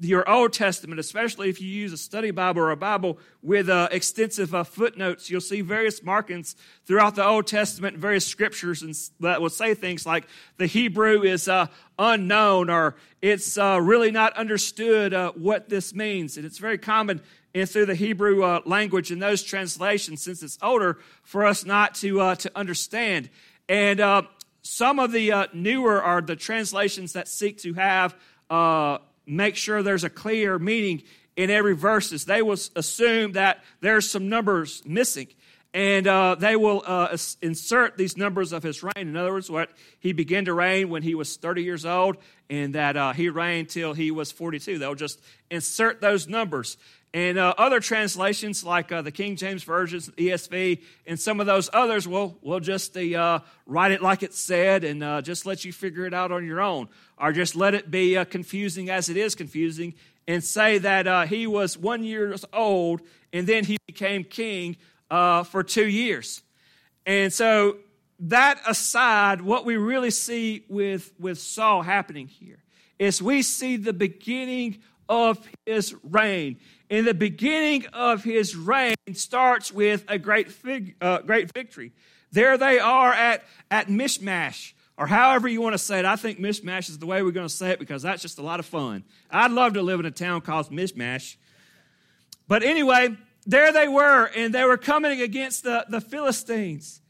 your 0.00 0.28
Old 0.28 0.52
Testament, 0.52 1.00
especially 1.00 1.48
if 1.48 1.60
you 1.60 1.68
use 1.68 1.92
a 1.92 1.96
study 1.96 2.30
Bible 2.30 2.60
or 2.60 2.70
a 2.70 2.76
Bible 2.76 3.18
with 3.42 3.68
uh, 3.68 3.88
extensive 3.90 4.54
uh, 4.54 4.64
footnotes, 4.64 5.30
you'll 5.30 5.40
see 5.40 5.60
various 5.60 6.02
markings 6.02 6.56
throughout 6.86 7.14
the 7.14 7.24
Old 7.24 7.46
Testament, 7.46 7.96
various 7.96 8.26
scriptures, 8.26 8.82
and 8.82 8.94
that 9.20 9.40
will 9.40 9.50
say 9.50 9.74
things 9.74 10.06
like 10.06 10.26
the 10.56 10.66
Hebrew 10.66 11.22
is 11.22 11.48
uh, 11.48 11.66
unknown 11.98 12.70
or 12.70 12.96
it's 13.20 13.58
uh, 13.58 13.80
really 13.82 14.10
not 14.10 14.36
understood 14.36 15.12
uh, 15.12 15.32
what 15.32 15.68
this 15.68 15.94
means. 15.94 16.36
And 16.36 16.46
it's 16.46 16.58
very 16.58 16.78
common 16.78 17.20
in, 17.52 17.66
through 17.66 17.86
the 17.86 17.94
Hebrew 17.94 18.44
uh, 18.44 18.60
language 18.64 19.10
in 19.10 19.18
those 19.18 19.42
translations, 19.42 20.22
since 20.22 20.42
it's 20.42 20.58
older, 20.62 20.98
for 21.22 21.44
us 21.44 21.64
not 21.64 21.94
to 21.96 22.36
to 22.36 22.50
understand. 22.54 23.30
And 23.68 24.26
some 24.62 24.98
of 24.98 25.12
the 25.12 25.48
newer 25.52 26.02
are 26.02 26.20
the 26.20 26.36
translations 26.36 27.14
that 27.14 27.26
seek 27.26 27.58
to 27.58 27.74
have 27.74 28.14
uh, 28.50 28.98
make 29.28 29.56
sure 29.56 29.82
there's 29.82 30.04
a 30.04 30.10
clear 30.10 30.58
meaning 30.58 31.02
in 31.36 31.50
every 31.50 31.74
verses. 31.74 32.24
They 32.24 32.42
will 32.42 32.58
assume 32.74 33.32
that 33.32 33.62
there's 33.80 34.10
some 34.10 34.28
numbers 34.28 34.82
missing. 34.84 35.28
And 35.74 36.06
uh, 36.06 36.34
they 36.34 36.56
will 36.56 36.82
uh, 36.84 37.16
insert 37.42 37.98
these 37.98 38.16
numbers 38.16 38.52
of 38.52 38.62
his 38.62 38.82
reign. 38.82 38.92
In 38.96 39.16
other 39.16 39.32
words, 39.32 39.50
what 39.50 39.70
he 40.00 40.12
began 40.12 40.46
to 40.46 40.54
reign 40.54 40.88
when 40.88 41.02
he 41.02 41.14
was 41.14 41.36
30 41.36 41.62
years 41.62 41.84
old, 41.84 42.16
and 42.48 42.74
that 42.74 42.96
uh, 42.96 43.12
he 43.12 43.28
reigned 43.28 43.68
till 43.68 43.92
he 43.92 44.10
was 44.10 44.32
42. 44.32 44.78
They'll 44.78 44.94
just 44.94 45.20
insert 45.50 46.00
those 46.00 46.26
numbers. 46.26 46.78
And 47.14 47.38
uh, 47.38 47.54
other 47.56 47.80
translations, 47.80 48.64
like 48.64 48.92
uh, 48.92 49.00
the 49.00 49.10
King 49.10 49.36
James 49.36 49.62
Version, 49.62 50.00
ESV, 50.00 50.82
and 51.06 51.18
some 51.18 51.40
of 51.40 51.46
those 51.46 51.70
others, 51.72 52.06
will 52.06 52.36
will 52.42 52.60
just 52.60 52.96
uh, 52.96 53.40
write 53.64 53.92
it 53.92 54.02
like 54.02 54.22
it 54.22 54.34
said 54.34 54.84
and 54.84 55.02
uh, 55.02 55.22
just 55.22 55.46
let 55.46 55.64
you 55.64 55.72
figure 55.72 56.04
it 56.04 56.12
out 56.12 56.32
on 56.32 56.44
your 56.44 56.60
own. 56.60 56.88
Or 57.16 57.32
just 57.32 57.56
let 57.56 57.74
it 57.74 57.90
be 57.90 58.16
uh, 58.16 58.24
confusing 58.24 58.90
as 58.90 59.08
it 59.08 59.16
is 59.16 59.34
confusing 59.34 59.94
and 60.26 60.44
say 60.44 60.78
that 60.78 61.06
uh, 61.06 61.24
he 61.24 61.46
was 61.46 61.78
one 61.78 62.04
years 62.04 62.44
old 62.52 63.00
and 63.32 63.46
then 63.46 63.64
he 63.64 63.78
became 63.86 64.22
king 64.24 64.76
for 65.10 65.62
two 65.66 65.86
years. 65.86 66.42
And 67.06 67.32
so, 67.32 67.78
that 68.20 68.60
aside, 68.66 69.40
what 69.40 69.64
we 69.64 69.76
really 69.76 70.10
see 70.10 70.64
with, 70.68 71.12
with 71.18 71.38
Saul 71.38 71.82
happening 71.82 72.26
here 72.26 72.58
is 72.98 73.22
we 73.22 73.42
see 73.42 73.76
the 73.76 73.92
beginning 73.92 74.78
of 75.08 75.38
his 75.64 75.94
reign 76.02 76.58
in 76.90 77.04
the 77.04 77.14
beginning 77.14 77.86
of 77.92 78.24
his 78.24 78.56
reign 78.56 78.96
starts 79.12 79.72
with 79.72 80.04
a 80.08 80.18
great, 80.18 80.50
fig, 80.50 80.96
uh, 81.00 81.18
great 81.18 81.52
victory. 81.52 81.92
There 82.32 82.58
they 82.58 82.78
are 82.78 83.12
at, 83.12 83.44
at 83.70 83.88
Mishmash, 83.88 84.72
or 84.96 85.06
however 85.06 85.48
you 85.48 85.60
want 85.60 85.74
to 85.74 85.78
say 85.78 85.98
it. 85.98 86.04
I 86.04 86.16
think 86.16 86.38
Mishmash 86.38 86.88
is 86.88 86.98
the 86.98 87.06
way 87.06 87.22
we're 87.22 87.30
going 87.30 87.48
to 87.48 87.54
say 87.54 87.70
it 87.70 87.78
because 87.78 88.02
that's 88.02 88.22
just 88.22 88.38
a 88.38 88.42
lot 88.42 88.60
of 88.60 88.66
fun. 88.66 89.04
I'd 89.30 89.52
love 89.52 89.74
to 89.74 89.82
live 89.82 90.00
in 90.00 90.06
a 90.06 90.10
town 90.10 90.40
called 90.40 90.70
Mishmash. 90.70 91.36
But 92.46 92.62
anyway, 92.62 93.16
there 93.46 93.72
they 93.72 93.88
were, 93.88 94.30
and 94.34 94.54
they 94.54 94.64
were 94.64 94.76
coming 94.76 95.20
against 95.20 95.64
the, 95.64 95.86
the 95.88 96.00
Philistines. 96.00 97.00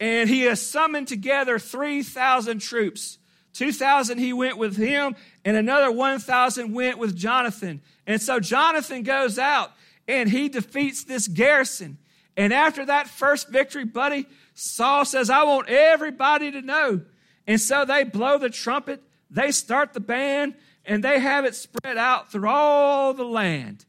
And 0.00 0.28
he 0.28 0.42
has 0.42 0.64
summoned 0.64 1.08
together 1.08 1.58
3,000 1.58 2.60
troops. 2.60 3.17
2,000 3.58 4.18
he 4.18 4.32
went 4.32 4.56
with 4.56 4.76
him, 4.76 5.16
and 5.44 5.56
another 5.56 5.90
1,000 5.90 6.72
went 6.72 6.96
with 6.96 7.16
Jonathan. 7.16 7.82
And 8.06 8.22
so 8.22 8.38
Jonathan 8.38 9.02
goes 9.02 9.36
out 9.36 9.72
and 10.06 10.30
he 10.30 10.48
defeats 10.48 11.04
this 11.04 11.26
garrison. 11.26 11.98
And 12.36 12.52
after 12.52 12.86
that 12.86 13.08
first 13.08 13.48
victory, 13.48 13.84
buddy, 13.84 14.26
Saul 14.54 15.04
says, 15.04 15.28
I 15.28 15.42
want 15.42 15.68
everybody 15.68 16.52
to 16.52 16.62
know. 16.62 17.00
And 17.48 17.60
so 17.60 17.84
they 17.84 18.04
blow 18.04 18.38
the 18.38 18.48
trumpet, 18.48 19.02
they 19.28 19.50
start 19.50 19.92
the 19.92 20.00
band, 20.00 20.54
and 20.84 21.02
they 21.02 21.18
have 21.18 21.44
it 21.44 21.56
spread 21.56 21.98
out 21.98 22.30
through 22.30 22.48
all 22.48 23.12
the 23.12 23.24
land. 23.24 23.84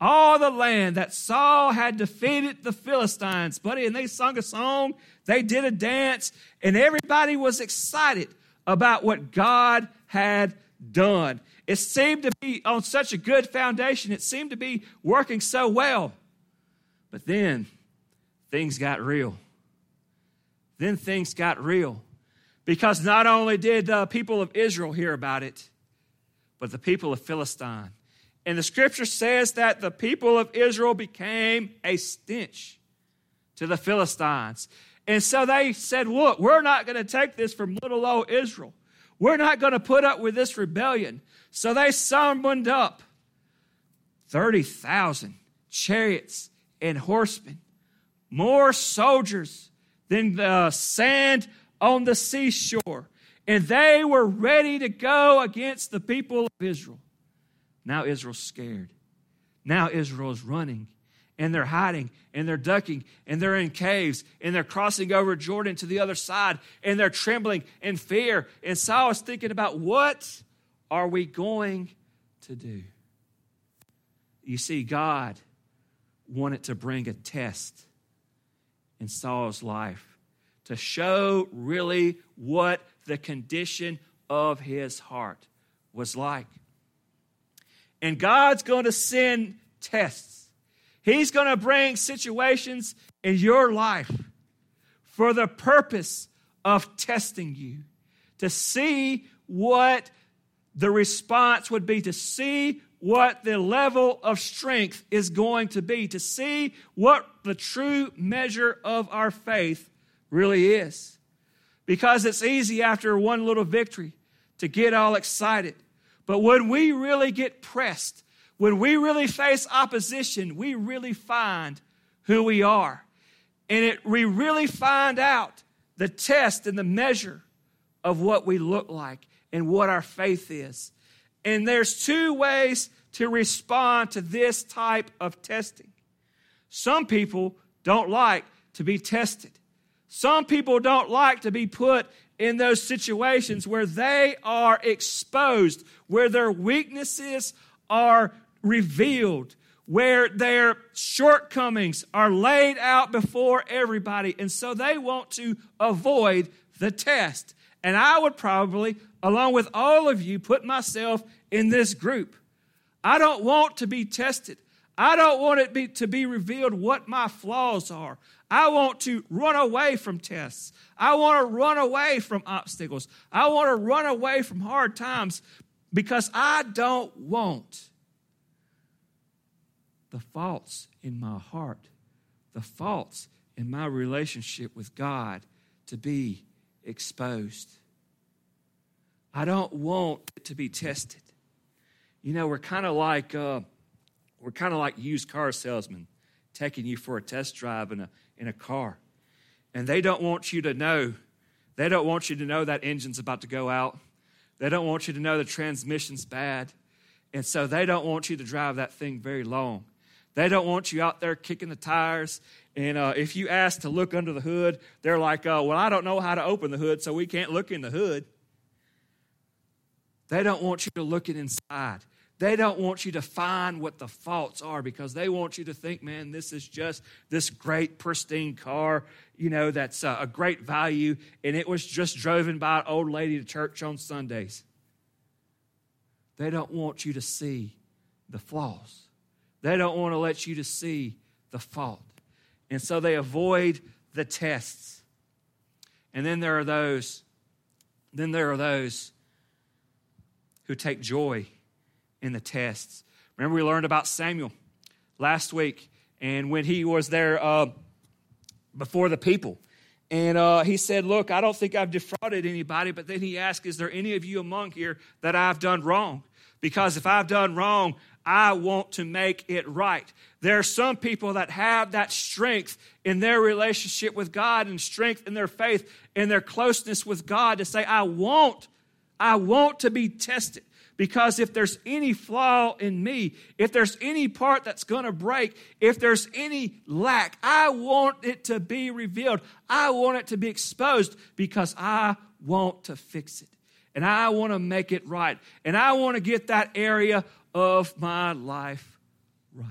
All 0.00 0.40
the 0.40 0.50
land 0.50 0.96
that 0.96 1.14
Saul 1.14 1.70
had 1.70 1.96
defeated 1.96 2.64
the 2.64 2.72
Philistines, 2.72 3.60
buddy. 3.60 3.86
And 3.86 3.94
they 3.94 4.08
sung 4.08 4.36
a 4.36 4.42
song, 4.42 4.94
they 5.24 5.42
did 5.42 5.64
a 5.64 5.70
dance, 5.70 6.32
and 6.62 6.76
everybody 6.76 7.36
was 7.36 7.60
excited 7.60 8.28
about 8.66 9.04
what 9.04 9.30
God 9.30 9.88
had 10.06 10.54
done. 10.90 11.40
It 11.66 11.76
seemed 11.76 12.24
to 12.24 12.30
be 12.40 12.62
on 12.64 12.82
such 12.82 13.12
a 13.12 13.16
good 13.16 13.48
foundation. 13.48 14.12
It 14.12 14.22
seemed 14.22 14.50
to 14.50 14.56
be 14.56 14.84
working 15.02 15.40
so 15.40 15.68
well. 15.68 16.12
But 17.10 17.26
then 17.26 17.66
things 18.50 18.78
got 18.78 19.00
real. 19.00 19.36
Then 20.78 20.96
things 20.96 21.34
got 21.34 21.62
real. 21.62 22.02
Because 22.64 23.04
not 23.04 23.26
only 23.26 23.56
did 23.56 23.86
the 23.86 24.06
people 24.06 24.40
of 24.40 24.50
Israel 24.54 24.92
hear 24.92 25.12
about 25.12 25.42
it, 25.42 25.68
but 26.58 26.70
the 26.70 26.78
people 26.78 27.12
of 27.12 27.20
Philistine. 27.20 27.90
And 28.46 28.58
the 28.58 28.62
scripture 28.62 29.04
says 29.04 29.52
that 29.52 29.80
the 29.80 29.90
people 29.90 30.38
of 30.38 30.50
Israel 30.54 30.94
became 30.94 31.74
a 31.82 31.96
stench 31.96 32.78
to 33.56 33.66
the 33.66 33.76
Philistines. 33.76 34.68
And 35.06 35.22
so 35.22 35.44
they 35.46 35.72
said, 35.72 36.08
Look, 36.08 36.38
we're 36.38 36.62
not 36.62 36.86
going 36.86 36.96
to 36.96 37.04
take 37.04 37.36
this 37.36 37.52
from 37.54 37.78
little 37.82 38.06
old 38.06 38.30
Israel. 38.30 38.72
We're 39.18 39.36
not 39.36 39.60
going 39.60 39.72
to 39.72 39.80
put 39.80 40.04
up 40.04 40.20
with 40.20 40.34
this 40.34 40.56
rebellion. 40.56 41.20
So 41.50 41.72
they 41.72 41.92
summoned 41.92 42.68
up 42.68 43.02
30,000 44.28 45.34
chariots 45.70 46.50
and 46.80 46.98
horsemen, 46.98 47.60
more 48.30 48.72
soldiers 48.72 49.70
than 50.08 50.36
the 50.36 50.70
sand 50.70 51.46
on 51.80 52.04
the 52.04 52.14
seashore. 52.14 53.08
And 53.46 53.64
they 53.64 54.04
were 54.04 54.26
ready 54.26 54.78
to 54.80 54.88
go 54.88 55.40
against 55.40 55.90
the 55.90 56.00
people 56.00 56.46
of 56.46 56.66
Israel. 56.66 56.98
Now 57.84 58.04
Israel's 58.04 58.38
scared. 58.38 58.90
Now 59.64 59.90
Israel 59.90 60.30
is 60.30 60.42
running 60.42 60.88
and 61.38 61.54
they're 61.54 61.64
hiding 61.64 62.10
and 62.32 62.48
they're 62.48 62.56
ducking 62.56 63.04
and 63.26 63.40
they're 63.40 63.56
in 63.56 63.70
caves 63.70 64.24
and 64.40 64.54
they're 64.54 64.64
crossing 64.64 65.12
over 65.12 65.36
Jordan 65.36 65.76
to 65.76 65.86
the 65.86 66.00
other 66.00 66.14
side 66.14 66.58
and 66.82 66.98
they're 66.98 67.10
trembling 67.10 67.64
in 67.82 67.96
fear. 67.96 68.46
And 68.62 68.78
Saul 68.78 69.10
is 69.10 69.20
thinking 69.20 69.50
about 69.50 69.78
what 69.78 70.42
are 70.90 71.08
we 71.08 71.26
going 71.26 71.90
to 72.42 72.54
do? 72.54 72.82
You 74.42 74.58
see, 74.58 74.82
God 74.82 75.40
wanted 76.28 76.64
to 76.64 76.74
bring 76.74 77.08
a 77.08 77.12
test 77.12 77.86
in 79.00 79.08
Saul's 79.08 79.62
life 79.62 80.06
to 80.64 80.76
show 80.76 81.48
really 81.52 82.18
what 82.36 82.80
the 83.06 83.18
condition 83.18 83.98
of 84.30 84.60
his 84.60 84.98
heart 84.98 85.46
was 85.92 86.16
like. 86.16 86.46
And 88.00 88.18
God's 88.18 88.62
going 88.62 88.84
to 88.84 88.92
send 88.92 89.56
tests. 89.80 90.43
He's 91.04 91.30
going 91.30 91.48
to 91.48 91.56
bring 91.56 91.96
situations 91.96 92.94
in 93.22 93.36
your 93.36 93.72
life 93.72 94.10
for 95.04 95.32
the 95.32 95.46
purpose 95.46 96.28
of 96.64 96.96
testing 96.96 97.54
you 97.54 97.84
to 98.38 98.48
see 98.48 99.26
what 99.46 100.10
the 100.74 100.90
response 100.90 101.70
would 101.70 101.86
be 101.86 102.00
to 102.02 102.12
see 102.12 102.80
what 102.98 103.44
the 103.44 103.58
level 103.58 104.18
of 104.22 104.40
strength 104.40 105.04
is 105.10 105.28
going 105.28 105.68
to 105.68 105.82
be, 105.82 106.08
to 106.08 106.18
see 106.18 106.74
what 106.94 107.28
the 107.42 107.54
true 107.54 108.10
measure 108.16 108.78
of 108.82 109.06
our 109.10 109.30
faith 109.30 109.90
really 110.30 110.72
is. 110.72 111.18
Because 111.84 112.24
it's 112.24 112.42
easy 112.42 112.82
after 112.82 113.18
one 113.18 113.44
little 113.44 113.64
victory 113.64 114.14
to 114.56 114.68
get 114.68 114.94
all 114.94 115.16
excited. 115.16 115.74
But 116.24 116.38
when 116.38 116.70
we 116.70 116.92
really 116.92 117.30
get 117.30 117.60
pressed, 117.60 118.23
when 118.64 118.78
we 118.78 118.96
really 118.96 119.26
face 119.26 119.66
opposition, 119.70 120.56
we 120.56 120.74
really 120.74 121.12
find 121.12 121.78
who 122.22 122.42
we 122.42 122.62
are. 122.62 123.04
And 123.68 123.84
it, 123.84 124.06
we 124.06 124.24
really 124.24 124.66
find 124.66 125.18
out 125.18 125.62
the 125.98 126.08
test 126.08 126.66
and 126.66 126.78
the 126.78 126.82
measure 126.82 127.44
of 128.02 128.22
what 128.22 128.46
we 128.46 128.56
look 128.56 128.88
like 128.88 129.28
and 129.52 129.68
what 129.68 129.90
our 129.90 130.00
faith 130.00 130.50
is. 130.50 130.92
And 131.44 131.68
there's 131.68 132.06
two 132.06 132.32
ways 132.32 132.88
to 133.12 133.28
respond 133.28 134.12
to 134.12 134.22
this 134.22 134.62
type 134.62 135.10
of 135.20 135.42
testing. 135.42 135.92
Some 136.70 137.04
people 137.04 137.58
don't 137.82 138.08
like 138.08 138.46
to 138.72 138.82
be 138.82 138.98
tested. 138.98 139.52
Some 140.08 140.46
people 140.46 140.80
don't 140.80 141.10
like 141.10 141.42
to 141.42 141.50
be 141.50 141.66
put 141.66 142.06
in 142.38 142.56
those 142.56 142.80
situations 142.80 143.66
where 143.66 143.84
they 143.84 144.36
are 144.42 144.80
exposed, 144.82 145.84
where 146.06 146.30
their 146.30 146.50
weaknesses 146.50 147.52
are 147.90 148.32
revealed, 148.64 149.54
where 149.86 150.28
their 150.28 150.78
shortcomings 150.94 152.04
are 152.12 152.30
laid 152.30 152.78
out 152.78 153.12
before 153.12 153.62
everybody. 153.68 154.34
And 154.38 154.50
so 154.50 154.74
they 154.74 154.98
want 154.98 155.30
to 155.32 155.56
avoid 155.78 156.48
the 156.78 156.90
test. 156.90 157.54
And 157.82 157.96
I 157.96 158.18
would 158.18 158.36
probably 158.36 158.96
along 159.24 159.54
with 159.54 159.68
all 159.72 160.08
of 160.08 160.20
you, 160.22 160.38
put 160.38 160.64
myself 160.64 161.24
in 161.50 161.70
this 161.70 161.94
group. 161.94 162.36
I 163.02 163.18
don't 163.18 163.42
want 163.42 163.78
to 163.78 163.86
be 163.86 164.04
tested. 164.04 164.58
I 164.98 165.16
don't 165.16 165.40
want 165.40 165.60
it 165.60 165.72
be, 165.72 165.88
to 165.88 166.06
be 166.06 166.26
revealed 166.26 166.74
what 166.74 167.08
my 167.08 167.28
flaws 167.28 167.90
are. 167.90 168.18
I 168.50 168.68
want 168.68 169.00
to 169.00 169.24
run 169.30 169.56
away 169.56 169.96
from 169.96 170.20
tests. 170.20 170.72
I 170.96 171.14
want 171.14 171.40
to 171.40 171.52
run 171.52 171.78
away 171.78 172.20
from 172.20 172.42
obstacles. 172.44 173.08
I 173.32 173.48
want 173.48 173.70
to 173.70 173.82
run 173.82 174.04
away 174.04 174.42
from 174.42 174.60
hard 174.60 174.94
times 174.94 175.40
because 175.92 176.30
I 176.34 176.64
don't 176.64 177.16
want 177.16 177.88
the 180.14 180.20
faults 180.20 180.86
in 181.02 181.18
my 181.18 181.40
heart, 181.40 181.88
the 182.52 182.60
faults 182.60 183.28
in 183.56 183.68
my 183.68 183.84
relationship 183.84 184.76
with 184.76 184.94
God 184.94 185.44
to 185.88 185.96
be 185.96 186.44
exposed. 186.84 187.80
I 189.34 189.44
don't 189.44 189.72
want 189.72 190.30
it 190.36 190.44
to 190.44 190.54
be 190.54 190.68
tested. 190.68 191.22
You 192.22 192.32
know, 192.32 192.46
we're 192.46 192.60
kind 192.60 192.86
of 192.86 192.94
like 192.94 193.34
uh, 193.34 193.62
we're 194.40 194.52
kind 194.52 194.72
of 194.72 194.78
like 194.78 194.94
used 194.96 195.28
car 195.28 195.50
salesmen 195.50 196.06
taking 196.52 196.86
you 196.86 196.96
for 196.96 197.16
a 197.16 197.22
test 197.22 197.56
drive 197.56 197.90
in 197.90 197.98
a 197.98 198.08
in 198.38 198.46
a 198.46 198.52
car, 198.52 198.98
and 199.74 199.84
they 199.84 200.00
don't 200.00 200.22
want 200.22 200.52
you 200.52 200.62
to 200.62 200.74
know 200.74 201.14
They 201.76 201.88
don't 201.88 202.06
want 202.06 202.30
you 202.30 202.36
to 202.36 202.44
know 202.44 202.64
that 202.64 202.84
engine's 202.84 203.18
about 203.18 203.40
to 203.40 203.46
go 203.46 203.68
out. 203.68 203.98
They 204.58 204.68
don't 204.68 204.86
want 204.86 205.08
you 205.08 205.14
to 205.14 205.20
know 205.20 205.38
the 205.38 205.44
transmission's 205.44 206.24
bad. 206.24 206.72
And 207.32 207.44
so 207.44 207.66
they 207.66 207.84
don't 207.84 208.06
want 208.06 208.30
you 208.30 208.36
to 208.36 208.44
drive 208.44 208.76
that 208.76 208.92
thing 208.92 209.18
very 209.18 209.42
long. 209.42 209.84
They 210.34 210.48
don't 210.48 210.66
want 210.66 210.92
you 210.92 211.02
out 211.02 211.20
there 211.20 211.36
kicking 211.36 211.68
the 211.68 211.76
tires. 211.76 212.40
And 212.76 212.98
uh, 212.98 213.14
if 213.16 213.36
you 213.36 213.48
ask 213.48 213.82
to 213.82 213.88
look 213.88 214.14
under 214.14 214.32
the 214.32 214.40
hood, 214.40 214.80
they're 215.02 215.18
like, 215.18 215.46
uh, 215.46 215.62
well, 215.64 215.78
I 215.78 215.88
don't 215.88 216.04
know 216.04 216.20
how 216.20 216.34
to 216.34 216.44
open 216.44 216.70
the 216.70 216.78
hood, 216.78 217.02
so 217.02 217.12
we 217.12 217.26
can't 217.26 217.52
look 217.52 217.70
in 217.70 217.80
the 217.80 217.90
hood. 217.90 218.24
They 220.28 220.42
don't 220.42 220.62
want 220.62 220.86
you 220.86 220.90
to 220.96 221.02
look 221.02 221.28
it 221.28 221.36
inside. 221.36 222.00
They 222.38 222.56
don't 222.56 222.80
want 222.80 223.04
you 223.04 223.12
to 223.12 223.22
find 223.22 223.80
what 223.80 223.98
the 223.98 224.08
faults 224.08 224.60
are 224.60 224.82
because 224.82 225.14
they 225.14 225.28
want 225.28 225.56
you 225.56 225.64
to 225.66 225.74
think, 225.74 226.02
man, 226.02 226.32
this 226.32 226.52
is 226.52 226.66
just 226.66 227.04
this 227.30 227.48
great, 227.48 227.98
pristine 227.98 228.56
car, 228.56 229.04
you 229.36 229.50
know, 229.50 229.70
that's 229.70 230.02
uh, 230.02 230.16
a 230.18 230.26
great 230.26 230.62
value, 230.62 231.16
and 231.44 231.54
it 231.54 231.68
was 231.68 231.86
just 231.86 232.16
driven 232.16 232.58
by 232.58 232.80
an 232.80 232.84
old 232.88 233.08
lady 233.08 233.38
to 233.38 233.44
church 233.44 233.84
on 233.84 233.98
Sundays. 233.98 234.64
They 236.36 236.50
don't 236.50 236.72
want 236.72 237.04
you 237.04 237.12
to 237.12 237.20
see 237.20 237.76
the 238.28 238.40
flaws. 238.40 239.03
They 239.64 239.78
don't 239.78 239.96
want 239.96 240.12
to 240.12 240.18
let 240.18 240.46
you 240.46 240.56
to 240.56 240.64
see 240.64 241.16
the 241.50 241.58
fault. 241.58 242.02
And 242.68 242.82
so 242.82 243.00
they 243.00 243.14
avoid 243.14 243.80
the 244.12 244.26
tests. 244.26 245.00
And 246.12 246.26
then 246.26 246.40
there 246.40 246.58
are 246.58 246.64
those, 246.64 247.22
then 248.12 248.30
there 248.30 248.52
are 248.52 248.58
those 248.58 249.12
who 250.64 250.74
take 250.74 251.00
joy 251.00 251.46
in 252.20 252.34
the 252.34 252.40
tests. 252.40 253.04
Remember, 253.38 253.54
we 253.54 253.62
learned 253.62 253.86
about 253.86 254.06
Samuel 254.06 254.52
last 255.18 255.54
week, 255.54 255.90
and 256.20 256.50
when 256.50 256.66
he 256.66 256.84
was 256.84 257.08
there 257.08 257.42
uh, 257.42 257.68
before 258.76 259.08
the 259.08 259.16
people. 259.16 259.58
And 260.10 260.36
uh, 260.36 260.62
he 260.64 260.76
said, 260.76 261.06
Look, 261.06 261.30
I 261.30 261.40
don't 261.40 261.56
think 261.56 261.74
I've 261.74 261.90
defrauded 261.90 262.44
anybody. 262.44 262.92
But 262.92 263.06
then 263.06 263.20
he 263.20 263.38
asked, 263.38 263.64
Is 263.64 263.78
there 263.78 263.90
any 263.90 264.14
of 264.14 264.26
you 264.26 264.40
among 264.40 264.72
here 264.72 264.98
that 265.22 265.34
I've 265.34 265.58
done 265.58 265.80
wrong? 265.82 266.22
Because 266.60 266.96
if 266.96 267.06
I've 267.06 267.26
done 267.26 267.54
wrong, 267.54 267.94
I 268.26 268.54
want 268.54 268.92
to 268.92 269.04
make 269.04 269.44
it 269.48 269.68
right. 269.68 270.10
There 270.40 270.58
are 270.58 270.64
some 270.64 270.96
people 270.96 271.34
that 271.34 271.50
have 271.50 271.92
that 271.92 272.12
strength 272.12 272.78
in 273.04 273.20
their 273.20 273.40
relationship 273.40 274.14
with 274.14 274.32
God 274.32 274.66
and 274.66 274.80
strength 274.80 275.26
in 275.26 275.34
their 275.34 275.48
faith 275.48 275.90
and 276.16 276.30
their 276.30 276.40
closeness 276.40 277.04
with 277.04 277.26
God 277.26 277.58
to 277.58 277.64
say, 277.64 277.84
I 277.84 278.02
want, 278.02 278.68
I 279.20 279.36
want 279.36 279.80
to 279.80 279.90
be 279.90 280.08
tested. 280.08 280.64
Because 280.96 281.40
if 281.40 281.52
there's 281.52 281.78
any 281.84 282.12
flaw 282.12 282.76
in 282.76 283.02
me, 283.02 283.34
if 283.58 283.72
there's 283.72 283.96
any 284.00 284.28
part 284.28 284.64
that's 284.64 284.84
going 284.84 285.04
to 285.04 285.12
break, 285.12 285.56
if 285.80 285.98
there's 285.98 286.28
any 286.34 286.76
lack, 286.86 287.36
I 287.42 287.70
want 287.70 288.18
it 288.22 288.44
to 288.44 288.60
be 288.60 288.90
revealed. 288.90 289.40
I 289.68 289.90
want 289.90 290.18
it 290.18 290.28
to 290.28 290.36
be 290.36 290.48
exposed 290.48 291.16
because 291.34 291.74
I 291.76 292.14
want 292.44 292.84
to 292.84 292.96
fix 292.96 293.42
it. 293.42 293.48
And 293.96 294.04
I 294.04 294.28
want 294.30 294.52
to 294.52 294.58
make 294.58 294.92
it 294.92 295.06
right. 295.06 295.38
And 295.64 295.76
I 295.76 295.92
want 295.92 296.16
to 296.16 296.20
get 296.20 296.48
that 296.48 296.70
area 296.74 297.24
of 297.54 297.98
my 298.00 298.32
life 298.32 298.98
right. 299.54 299.68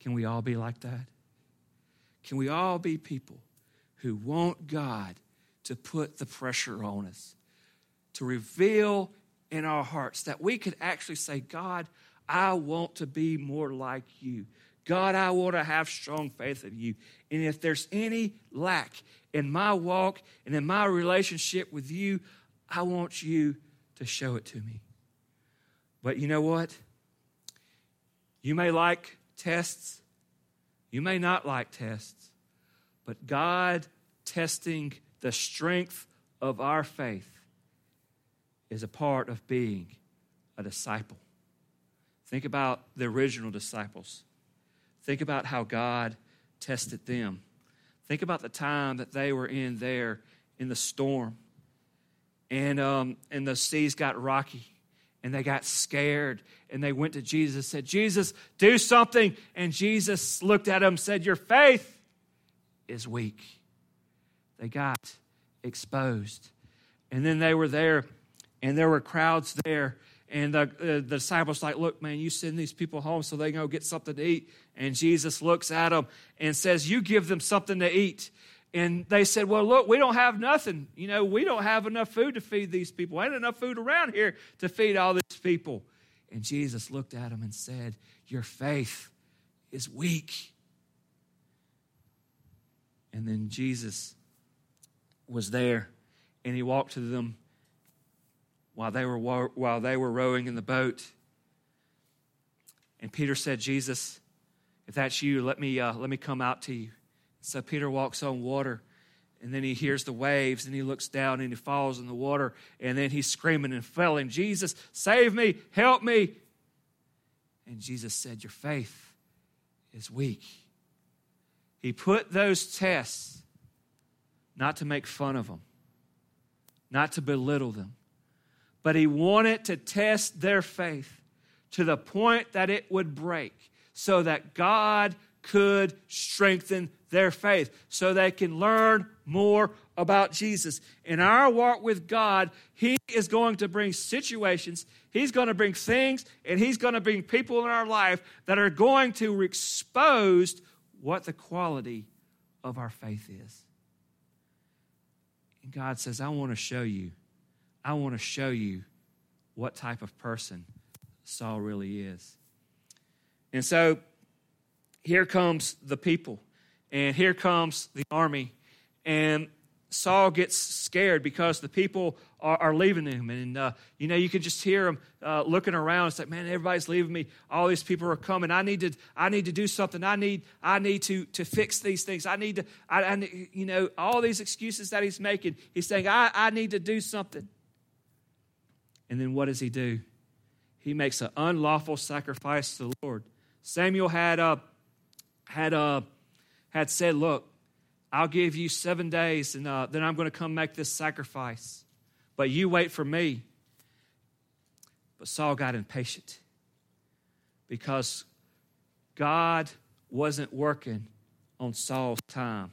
Can 0.00 0.14
we 0.14 0.24
all 0.24 0.42
be 0.42 0.56
like 0.56 0.80
that? 0.80 1.06
Can 2.24 2.38
we 2.38 2.48
all 2.48 2.78
be 2.78 2.96
people 2.96 3.38
who 3.96 4.14
want 4.14 4.66
God 4.66 5.16
to 5.64 5.76
put 5.76 6.18
the 6.18 6.26
pressure 6.26 6.82
on 6.82 7.06
us? 7.06 7.36
to 8.14 8.24
reveal 8.24 9.10
in 9.50 9.64
our 9.64 9.82
hearts 9.82 10.24
that 10.24 10.40
we 10.40 10.58
could 10.58 10.76
actually 10.80 11.14
say, 11.16 11.40
God, 11.40 11.86
I 12.28 12.52
want 12.52 12.96
to 12.96 13.06
be 13.06 13.36
more 13.36 13.72
like 13.72 14.04
you. 14.20 14.46
God, 14.84 15.14
I 15.14 15.30
want 15.30 15.54
to 15.54 15.64
have 15.64 15.88
strong 15.88 16.30
faith 16.30 16.64
of 16.64 16.74
you. 16.74 16.94
And 17.30 17.42
if 17.42 17.60
there's 17.60 17.88
any 17.92 18.34
lack 18.52 18.92
in 19.32 19.50
my 19.50 19.72
walk 19.72 20.20
and 20.46 20.54
in 20.54 20.66
my 20.66 20.84
relationship 20.84 21.72
with 21.72 21.90
you, 21.90 22.20
I 22.68 22.82
want 22.82 23.22
you 23.22 23.56
to 24.00 24.06
show 24.06 24.34
it 24.34 24.44
to 24.46 24.58
me. 24.60 24.80
But 26.02 26.18
you 26.18 26.26
know 26.26 26.40
what? 26.40 26.76
You 28.42 28.54
may 28.54 28.70
like 28.70 29.18
tests, 29.36 30.00
you 30.90 31.02
may 31.02 31.18
not 31.18 31.46
like 31.46 31.70
tests, 31.70 32.30
but 33.04 33.26
God 33.26 33.86
testing 34.24 34.94
the 35.20 35.32
strength 35.32 36.06
of 36.40 36.60
our 36.60 36.82
faith 36.82 37.28
is 38.70 38.82
a 38.82 38.88
part 38.88 39.28
of 39.28 39.46
being 39.46 39.88
a 40.56 40.62
disciple. 40.62 41.18
Think 42.28 42.44
about 42.44 42.80
the 42.96 43.04
original 43.06 43.50
disciples. 43.50 44.22
Think 45.02 45.20
about 45.20 45.44
how 45.44 45.64
God 45.64 46.16
tested 46.60 47.04
them. 47.04 47.42
Think 48.08 48.22
about 48.22 48.40
the 48.40 48.48
time 48.48 48.96
that 48.98 49.12
they 49.12 49.32
were 49.32 49.46
in 49.46 49.78
there 49.78 50.20
in 50.58 50.68
the 50.68 50.76
storm. 50.76 51.36
And, 52.50 52.80
um, 52.80 53.16
and 53.30 53.46
the 53.46 53.54
seas 53.54 53.94
got 53.94 54.20
rocky 54.20 54.66
and 55.22 55.32
they 55.32 55.42
got 55.42 55.64
scared 55.64 56.42
and 56.70 56.82
they 56.82 56.92
went 56.92 57.14
to 57.14 57.22
Jesus 57.22 57.66
said, 57.66 57.84
Jesus, 57.84 58.32
do 58.58 58.78
something. 58.78 59.36
And 59.54 59.72
Jesus 59.72 60.42
looked 60.42 60.68
at 60.68 60.80
them 60.80 60.96
said, 60.96 61.24
Your 61.24 61.36
faith 61.36 61.96
is 62.88 63.06
weak. 63.06 63.40
They 64.58 64.68
got 64.68 65.16
exposed. 65.62 66.50
And 67.10 67.24
then 67.24 67.38
they 67.38 67.54
were 67.54 67.68
there 67.68 68.04
and 68.62 68.76
there 68.76 68.88
were 68.88 69.00
crowds 69.00 69.54
there. 69.64 69.96
And 70.32 70.54
the, 70.54 70.60
uh, 70.60 70.68
the 70.78 71.00
disciples 71.02 71.60
like, 71.60 71.76
look, 71.76 72.00
man, 72.00 72.18
you 72.18 72.30
send 72.30 72.56
these 72.56 72.72
people 72.72 73.00
home 73.00 73.24
so 73.24 73.36
they 73.36 73.50
can 73.50 73.60
go 73.60 73.66
get 73.66 73.82
something 73.82 74.14
to 74.14 74.22
eat. 74.22 74.50
And 74.76 74.94
Jesus 74.94 75.42
looks 75.42 75.72
at 75.72 75.88
them 75.88 76.06
and 76.38 76.56
says, 76.56 76.88
you 76.88 77.02
give 77.02 77.26
them 77.26 77.40
something 77.40 77.80
to 77.80 77.92
eat. 77.92 78.30
And 78.72 79.04
they 79.08 79.24
said, 79.24 79.48
well, 79.48 79.64
look, 79.64 79.88
we 79.88 79.98
don't 79.98 80.14
have 80.14 80.38
nothing. 80.38 80.86
You 80.94 81.08
know, 81.08 81.24
we 81.24 81.44
don't 81.44 81.64
have 81.64 81.86
enough 81.86 82.08
food 82.10 82.34
to 82.34 82.40
feed 82.40 82.70
these 82.70 82.92
people. 82.92 83.18
We 83.18 83.24
ain't 83.24 83.34
enough 83.34 83.58
food 83.58 83.78
around 83.78 84.14
here 84.14 84.36
to 84.58 84.68
feed 84.68 84.96
all 84.96 85.14
these 85.14 85.40
people. 85.42 85.82
And 86.30 86.42
Jesus 86.42 86.90
looked 86.90 87.12
at 87.12 87.30
them 87.30 87.42
and 87.42 87.52
said, 87.52 87.96
your 88.28 88.42
faith 88.42 89.10
is 89.72 89.88
weak. 89.88 90.52
And 93.12 93.26
then 93.26 93.48
Jesus 93.48 94.14
was 95.26 95.50
there 95.50 95.88
and 96.44 96.54
he 96.54 96.62
walked 96.62 96.92
to 96.92 97.00
them 97.00 97.36
while 98.74 98.92
they 98.92 99.04
were, 99.04 99.18
while 99.18 99.80
they 99.80 99.96
were 99.96 100.12
rowing 100.12 100.46
in 100.46 100.54
the 100.54 100.62
boat. 100.62 101.04
And 103.00 103.12
Peter 103.12 103.34
said, 103.34 103.58
Jesus, 103.58 104.20
if 104.86 104.94
that's 104.94 105.22
you, 105.22 105.42
let 105.42 105.58
me, 105.58 105.80
uh, 105.80 105.94
let 105.94 106.08
me 106.08 106.16
come 106.16 106.40
out 106.40 106.62
to 106.62 106.74
you. 106.74 106.90
So 107.40 107.62
Peter 107.62 107.90
walks 107.90 108.22
on 108.22 108.42
water, 108.42 108.82
and 109.42 109.52
then 109.54 109.62
he 109.62 109.74
hears 109.74 110.04
the 110.04 110.12
waves, 110.12 110.66
and 110.66 110.74
he 110.74 110.82
looks 110.82 111.08
down 111.08 111.40
and 111.40 111.50
he 111.50 111.56
falls 111.56 111.98
in 111.98 112.06
the 112.06 112.14
water, 112.14 112.54
and 112.78 112.96
then 112.96 113.10
he's 113.10 113.26
screaming 113.26 113.72
and 113.72 113.84
failing, 113.84 114.28
Jesus, 114.28 114.74
save 114.92 115.34
me, 115.34 115.56
help 115.70 116.02
me. 116.02 116.34
And 117.66 117.80
Jesus 117.80 118.14
said, 118.14 118.42
Your 118.42 118.50
faith 118.50 119.12
is 119.92 120.10
weak. 120.10 120.42
He 121.80 121.92
put 121.92 122.30
those 122.30 122.76
tests 122.76 123.42
not 124.56 124.76
to 124.76 124.84
make 124.84 125.06
fun 125.06 125.36
of 125.36 125.46
them, 125.46 125.62
not 126.90 127.12
to 127.12 127.22
belittle 127.22 127.72
them, 127.72 127.94
but 128.82 128.96
he 128.96 129.06
wanted 129.06 129.64
to 129.66 129.76
test 129.76 130.40
their 130.40 130.60
faith 130.60 131.22
to 131.70 131.84
the 131.84 131.96
point 131.96 132.52
that 132.52 132.68
it 132.68 132.90
would 132.90 133.14
break 133.14 133.54
so 133.92 134.22
that 134.22 134.54
God 134.54 135.14
could 135.42 135.94
strengthen 136.08 136.90
their 137.10 137.30
faith 137.30 137.70
so 137.88 138.12
they 138.12 138.30
can 138.30 138.58
learn 138.58 139.06
more 139.24 139.72
about 139.96 140.32
Jesus. 140.32 140.80
In 141.04 141.20
our 141.20 141.50
walk 141.50 141.82
with 141.82 142.06
God, 142.06 142.50
He 142.74 142.96
is 143.12 143.28
going 143.28 143.56
to 143.56 143.68
bring 143.68 143.92
situations, 143.92 144.86
He's 145.10 145.32
going 145.32 145.48
to 145.48 145.54
bring 145.54 145.74
things, 145.74 146.24
and 146.44 146.58
He's 146.58 146.76
going 146.76 146.94
to 146.94 147.00
bring 147.00 147.22
people 147.22 147.60
in 147.60 147.66
our 147.66 147.86
life 147.86 148.22
that 148.46 148.58
are 148.58 148.70
going 148.70 149.12
to 149.14 149.42
expose 149.42 150.60
what 151.00 151.24
the 151.24 151.32
quality 151.32 152.06
of 152.62 152.78
our 152.78 152.90
faith 152.90 153.28
is. 153.28 153.64
And 155.62 155.72
God 155.72 155.98
says, 155.98 156.20
I 156.20 156.28
want 156.28 156.52
to 156.52 156.56
show 156.56 156.82
you 156.82 157.12
I 157.84 157.94
want 157.94 158.14
to 158.14 158.18
show 158.18 158.50
you 158.50 158.84
what 159.54 159.74
type 159.74 160.02
of 160.02 160.16
person 160.18 160.64
Saul 161.24 161.60
really 161.60 162.00
is. 162.02 162.36
And 163.52 163.64
so 163.64 163.98
here 165.02 165.26
comes 165.26 165.74
the 165.82 165.96
people, 165.96 166.40
and 166.92 167.14
here 167.14 167.34
comes 167.34 167.88
the 167.94 168.04
army, 168.10 168.52
and 169.04 169.48
Saul 169.90 170.30
gets 170.30 170.56
scared 170.56 171.22
because 171.22 171.60
the 171.60 171.68
people 171.68 172.16
are, 172.38 172.56
are 172.56 172.74
leaving 172.74 173.06
him. 173.06 173.28
And, 173.28 173.58
uh, 173.58 173.72
you 173.98 174.06
know, 174.06 174.14
you 174.14 174.28
can 174.28 174.40
just 174.40 174.62
hear 174.62 174.86
him 174.86 174.98
uh, 175.20 175.42
looking 175.42 175.74
around. 175.74 176.08
It's 176.08 176.18
like, 176.18 176.28
man, 176.28 176.46
everybody's 176.46 176.88
leaving 176.88 177.12
me. 177.12 177.26
All 177.50 177.66
these 177.66 177.82
people 177.82 178.08
are 178.08 178.16
coming. 178.16 178.50
I 178.50 178.62
need 178.62 178.80
to, 178.80 178.92
I 179.16 179.28
need 179.28 179.46
to 179.46 179.52
do 179.52 179.66
something. 179.66 180.02
I 180.04 180.16
need, 180.16 180.42
I 180.62 180.78
need 180.78 181.02
to, 181.02 181.24
to 181.26 181.44
fix 181.44 181.80
these 181.80 182.04
things. 182.04 182.24
I 182.24 182.36
need 182.36 182.56
to, 182.56 182.64
I, 182.88 183.02
I 183.02 183.48
you 183.52 183.66
know, 183.66 183.90
all 183.98 184.20
these 184.20 184.40
excuses 184.40 184.90
that 184.90 185.02
he's 185.02 185.18
making. 185.18 185.56
He's 185.74 185.88
saying, 185.88 186.06
I, 186.06 186.30
I 186.32 186.50
need 186.50 186.70
to 186.70 186.78
do 186.78 187.00
something. 187.00 187.48
And 189.08 189.20
then 189.20 189.34
what 189.34 189.46
does 189.46 189.58
he 189.58 189.70
do? 189.70 190.00
He 190.78 190.94
makes 190.94 191.20
an 191.20 191.30
unlawful 191.36 191.96
sacrifice 191.96 192.76
to 192.76 192.84
the 192.84 192.92
Lord. 193.02 193.24
Samuel 193.62 194.08
had 194.08 194.38
uh, 194.38 194.56
had 195.50 195.74
uh, 195.74 196.02
had 196.70 196.90
said, 196.90 197.16
"Look, 197.16 197.46
I'll 198.12 198.28
give 198.28 198.56
you 198.56 198.68
seven 198.68 199.10
days, 199.10 199.54
and 199.54 199.66
uh, 199.66 199.86
then 199.90 200.02
I'm 200.02 200.14
going 200.14 200.26
to 200.26 200.36
come 200.36 200.54
make 200.54 200.74
this 200.74 200.90
sacrifice. 200.90 201.84
But 202.36 202.50
you 202.50 202.68
wait 202.68 202.90
for 202.90 203.04
me. 203.04 203.42
But 205.18 205.28
Saul 205.28 205.54
got 205.54 205.74
impatient 205.74 206.40
because 207.68 208.24
God 209.14 209.70
wasn't 210.08 210.52
working 210.52 211.06
on 211.60 211.74
Saul's 211.74 212.20
time. 212.22 212.70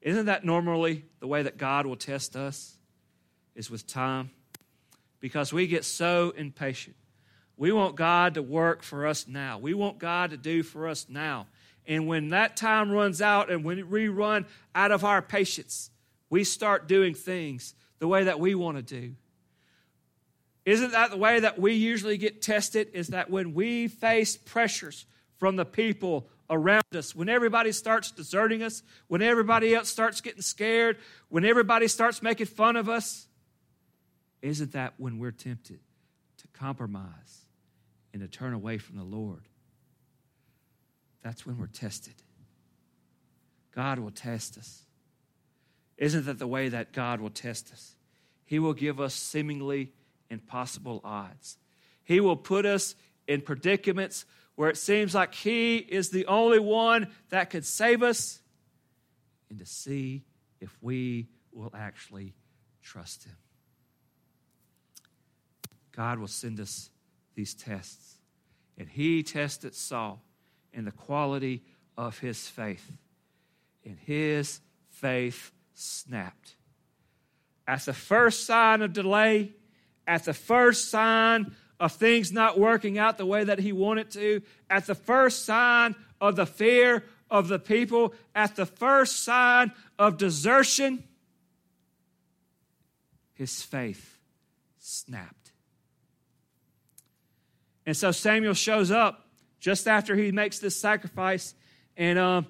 Isn't 0.00 0.26
that 0.26 0.44
normally 0.44 1.04
the 1.20 1.26
way 1.26 1.42
that 1.42 1.58
God 1.58 1.84
will 1.84 1.96
test 1.96 2.36
us? 2.36 2.72
Is 3.54 3.70
with 3.70 3.86
time? 3.86 4.30
Because 5.20 5.52
we 5.52 5.66
get 5.66 5.84
so 5.84 6.32
impatient. 6.36 6.96
We 7.56 7.72
want 7.72 7.96
God 7.96 8.34
to 8.34 8.42
work 8.42 8.82
for 8.82 9.06
us 9.06 9.26
now. 9.26 9.58
We 9.58 9.72
want 9.72 9.98
God 9.98 10.30
to 10.30 10.36
do 10.36 10.62
for 10.62 10.88
us 10.88 11.06
now. 11.08 11.46
And 11.86 12.06
when 12.06 12.30
that 12.30 12.56
time 12.56 12.90
runs 12.90 13.22
out 13.22 13.50
and 13.50 13.64
when 13.64 13.88
we 13.88 14.08
run 14.08 14.46
out 14.74 14.90
of 14.90 15.04
our 15.04 15.22
patience, 15.22 15.90
we 16.30 16.44
start 16.44 16.88
doing 16.88 17.14
things 17.14 17.74
the 17.98 18.08
way 18.08 18.24
that 18.24 18.40
we 18.40 18.54
want 18.54 18.76
to 18.76 18.82
do. 18.82 19.14
Isn't 20.64 20.90
that 20.92 21.10
the 21.10 21.16
way 21.16 21.40
that 21.40 21.60
we 21.60 21.74
usually 21.74 22.18
get 22.18 22.42
tested? 22.42 22.88
Is 22.92 23.08
that 23.08 23.30
when 23.30 23.54
we 23.54 23.86
face 23.86 24.36
pressures 24.36 25.06
from 25.38 25.54
the 25.54 25.64
people 25.64 26.28
around 26.50 26.84
us, 26.94 27.14
when 27.14 27.28
everybody 27.28 27.70
starts 27.70 28.10
deserting 28.10 28.64
us, 28.64 28.82
when 29.06 29.22
everybody 29.22 29.74
else 29.74 29.88
starts 29.88 30.20
getting 30.20 30.42
scared, 30.42 30.98
when 31.28 31.44
everybody 31.44 31.86
starts 31.86 32.20
making 32.20 32.46
fun 32.46 32.74
of 32.74 32.88
us, 32.88 33.28
isn't 34.42 34.72
that 34.72 34.94
when 34.96 35.18
we're 35.18 35.30
tempted 35.30 35.78
to 36.38 36.48
compromise 36.48 37.46
and 38.12 38.22
to 38.22 38.28
turn 38.28 38.52
away 38.52 38.78
from 38.78 38.96
the 38.96 39.04
Lord? 39.04 39.42
That's 41.26 41.44
when 41.44 41.58
we're 41.58 41.66
tested. 41.66 42.14
God 43.74 43.98
will 43.98 44.12
test 44.12 44.56
us. 44.58 44.84
Isn't 45.98 46.26
that 46.26 46.38
the 46.38 46.46
way 46.46 46.68
that 46.68 46.92
God 46.92 47.20
will 47.20 47.30
test 47.30 47.72
us? 47.72 47.96
He 48.44 48.60
will 48.60 48.74
give 48.74 49.00
us 49.00 49.12
seemingly 49.12 49.90
impossible 50.30 51.00
odds. 51.02 51.58
He 52.04 52.20
will 52.20 52.36
put 52.36 52.64
us 52.64 52.94
in 53.26 53.40
predicaments 53.40 54.24
where 54.54 54.70
it 54.70 54.76
seems 54.76 55.16
like 55.16 55.34
He 55.34 55.78
is 55.78 56.10
the 56.10 56.26
only 56.26 56.60
one 56.60 57.08
that 57.30 57.50
could 57.50 57.66
save 57.66 58.04
us, 58.04 58.38
and 59.50 59.58
to 59.58 59.66
see 59.66 60.22
if 60.60 60.78
we 60.80 61.26
will 61.50 61.72
actually 61.74 62.34
trust 62.84 63.24
Him. 63.24 63.36
God 65.90 66.20
will 66.20 66.28
send 66.28 66.60
us 66.60 66.88
these 67.34 67.52
tests. 67.52 68.18
And 68.78 68.88
He 68.88 69.24
tested 69.24 69.74
Saul 69.74 70.22
in 70.76 70.84
the 70.84 70.92
quality 70.92 71.62
of 71.96 72.18
his 72.20 72.46
faith. 72.46 72.96
And 73.84 73.96
his 73.98 74.60
faith 74.90 75.50
snapped. 75.74 76.54
At 77.66 77.80
the 77.80 77.94
first 77.94 78.46
sign 78.46 78.82
of 78.82 78.92
delay, 78.92 79.54
at 80.06 80.24
the 80.24 80.34
first 80.34 80.90
sign 80.90 81.56
of 81.80 81.92
things 81.92 82.30
not 82.30 82.58
working 82.58 82.98
out 82.98 83.18
the 83.18 83.26
way 83.26 83.42
that 83.42 83.58
he 83.58 83.72
wanted 83.72 84.10
to, 84.12 84.42
at 84.70 84.86
the 84.86 84.94
first 84.94 85.44
sign 85.44 85.96
of 86.20 86.36
the 86.36 86.46
fear 86.46 87.04
of 87.30 87.48
the 87.48 87.58
people, 87.58 88.14
at 88.34 88.54
the 88.54 88.66
first 88.66 89.24
sign 89.24 89.72
of 89.98 90.16
desertion, 90.16 91.02
his 93.34 93.62
faith 93.62 94.18
snapped. 94.78 95.52
And 97.84 97.96
so 97.96 98.10
Samuel 98.10 98.54
shows 98.54 98.90
up 98.90 99.25
just 99.60 99.88
after 99.88 100.14
he 100.14 100.32
makes 100.32 100.58
this 100.58 100.76
sacrifice, 100.76 101.54
and, 101.96 102.18
um, 102.18 102.46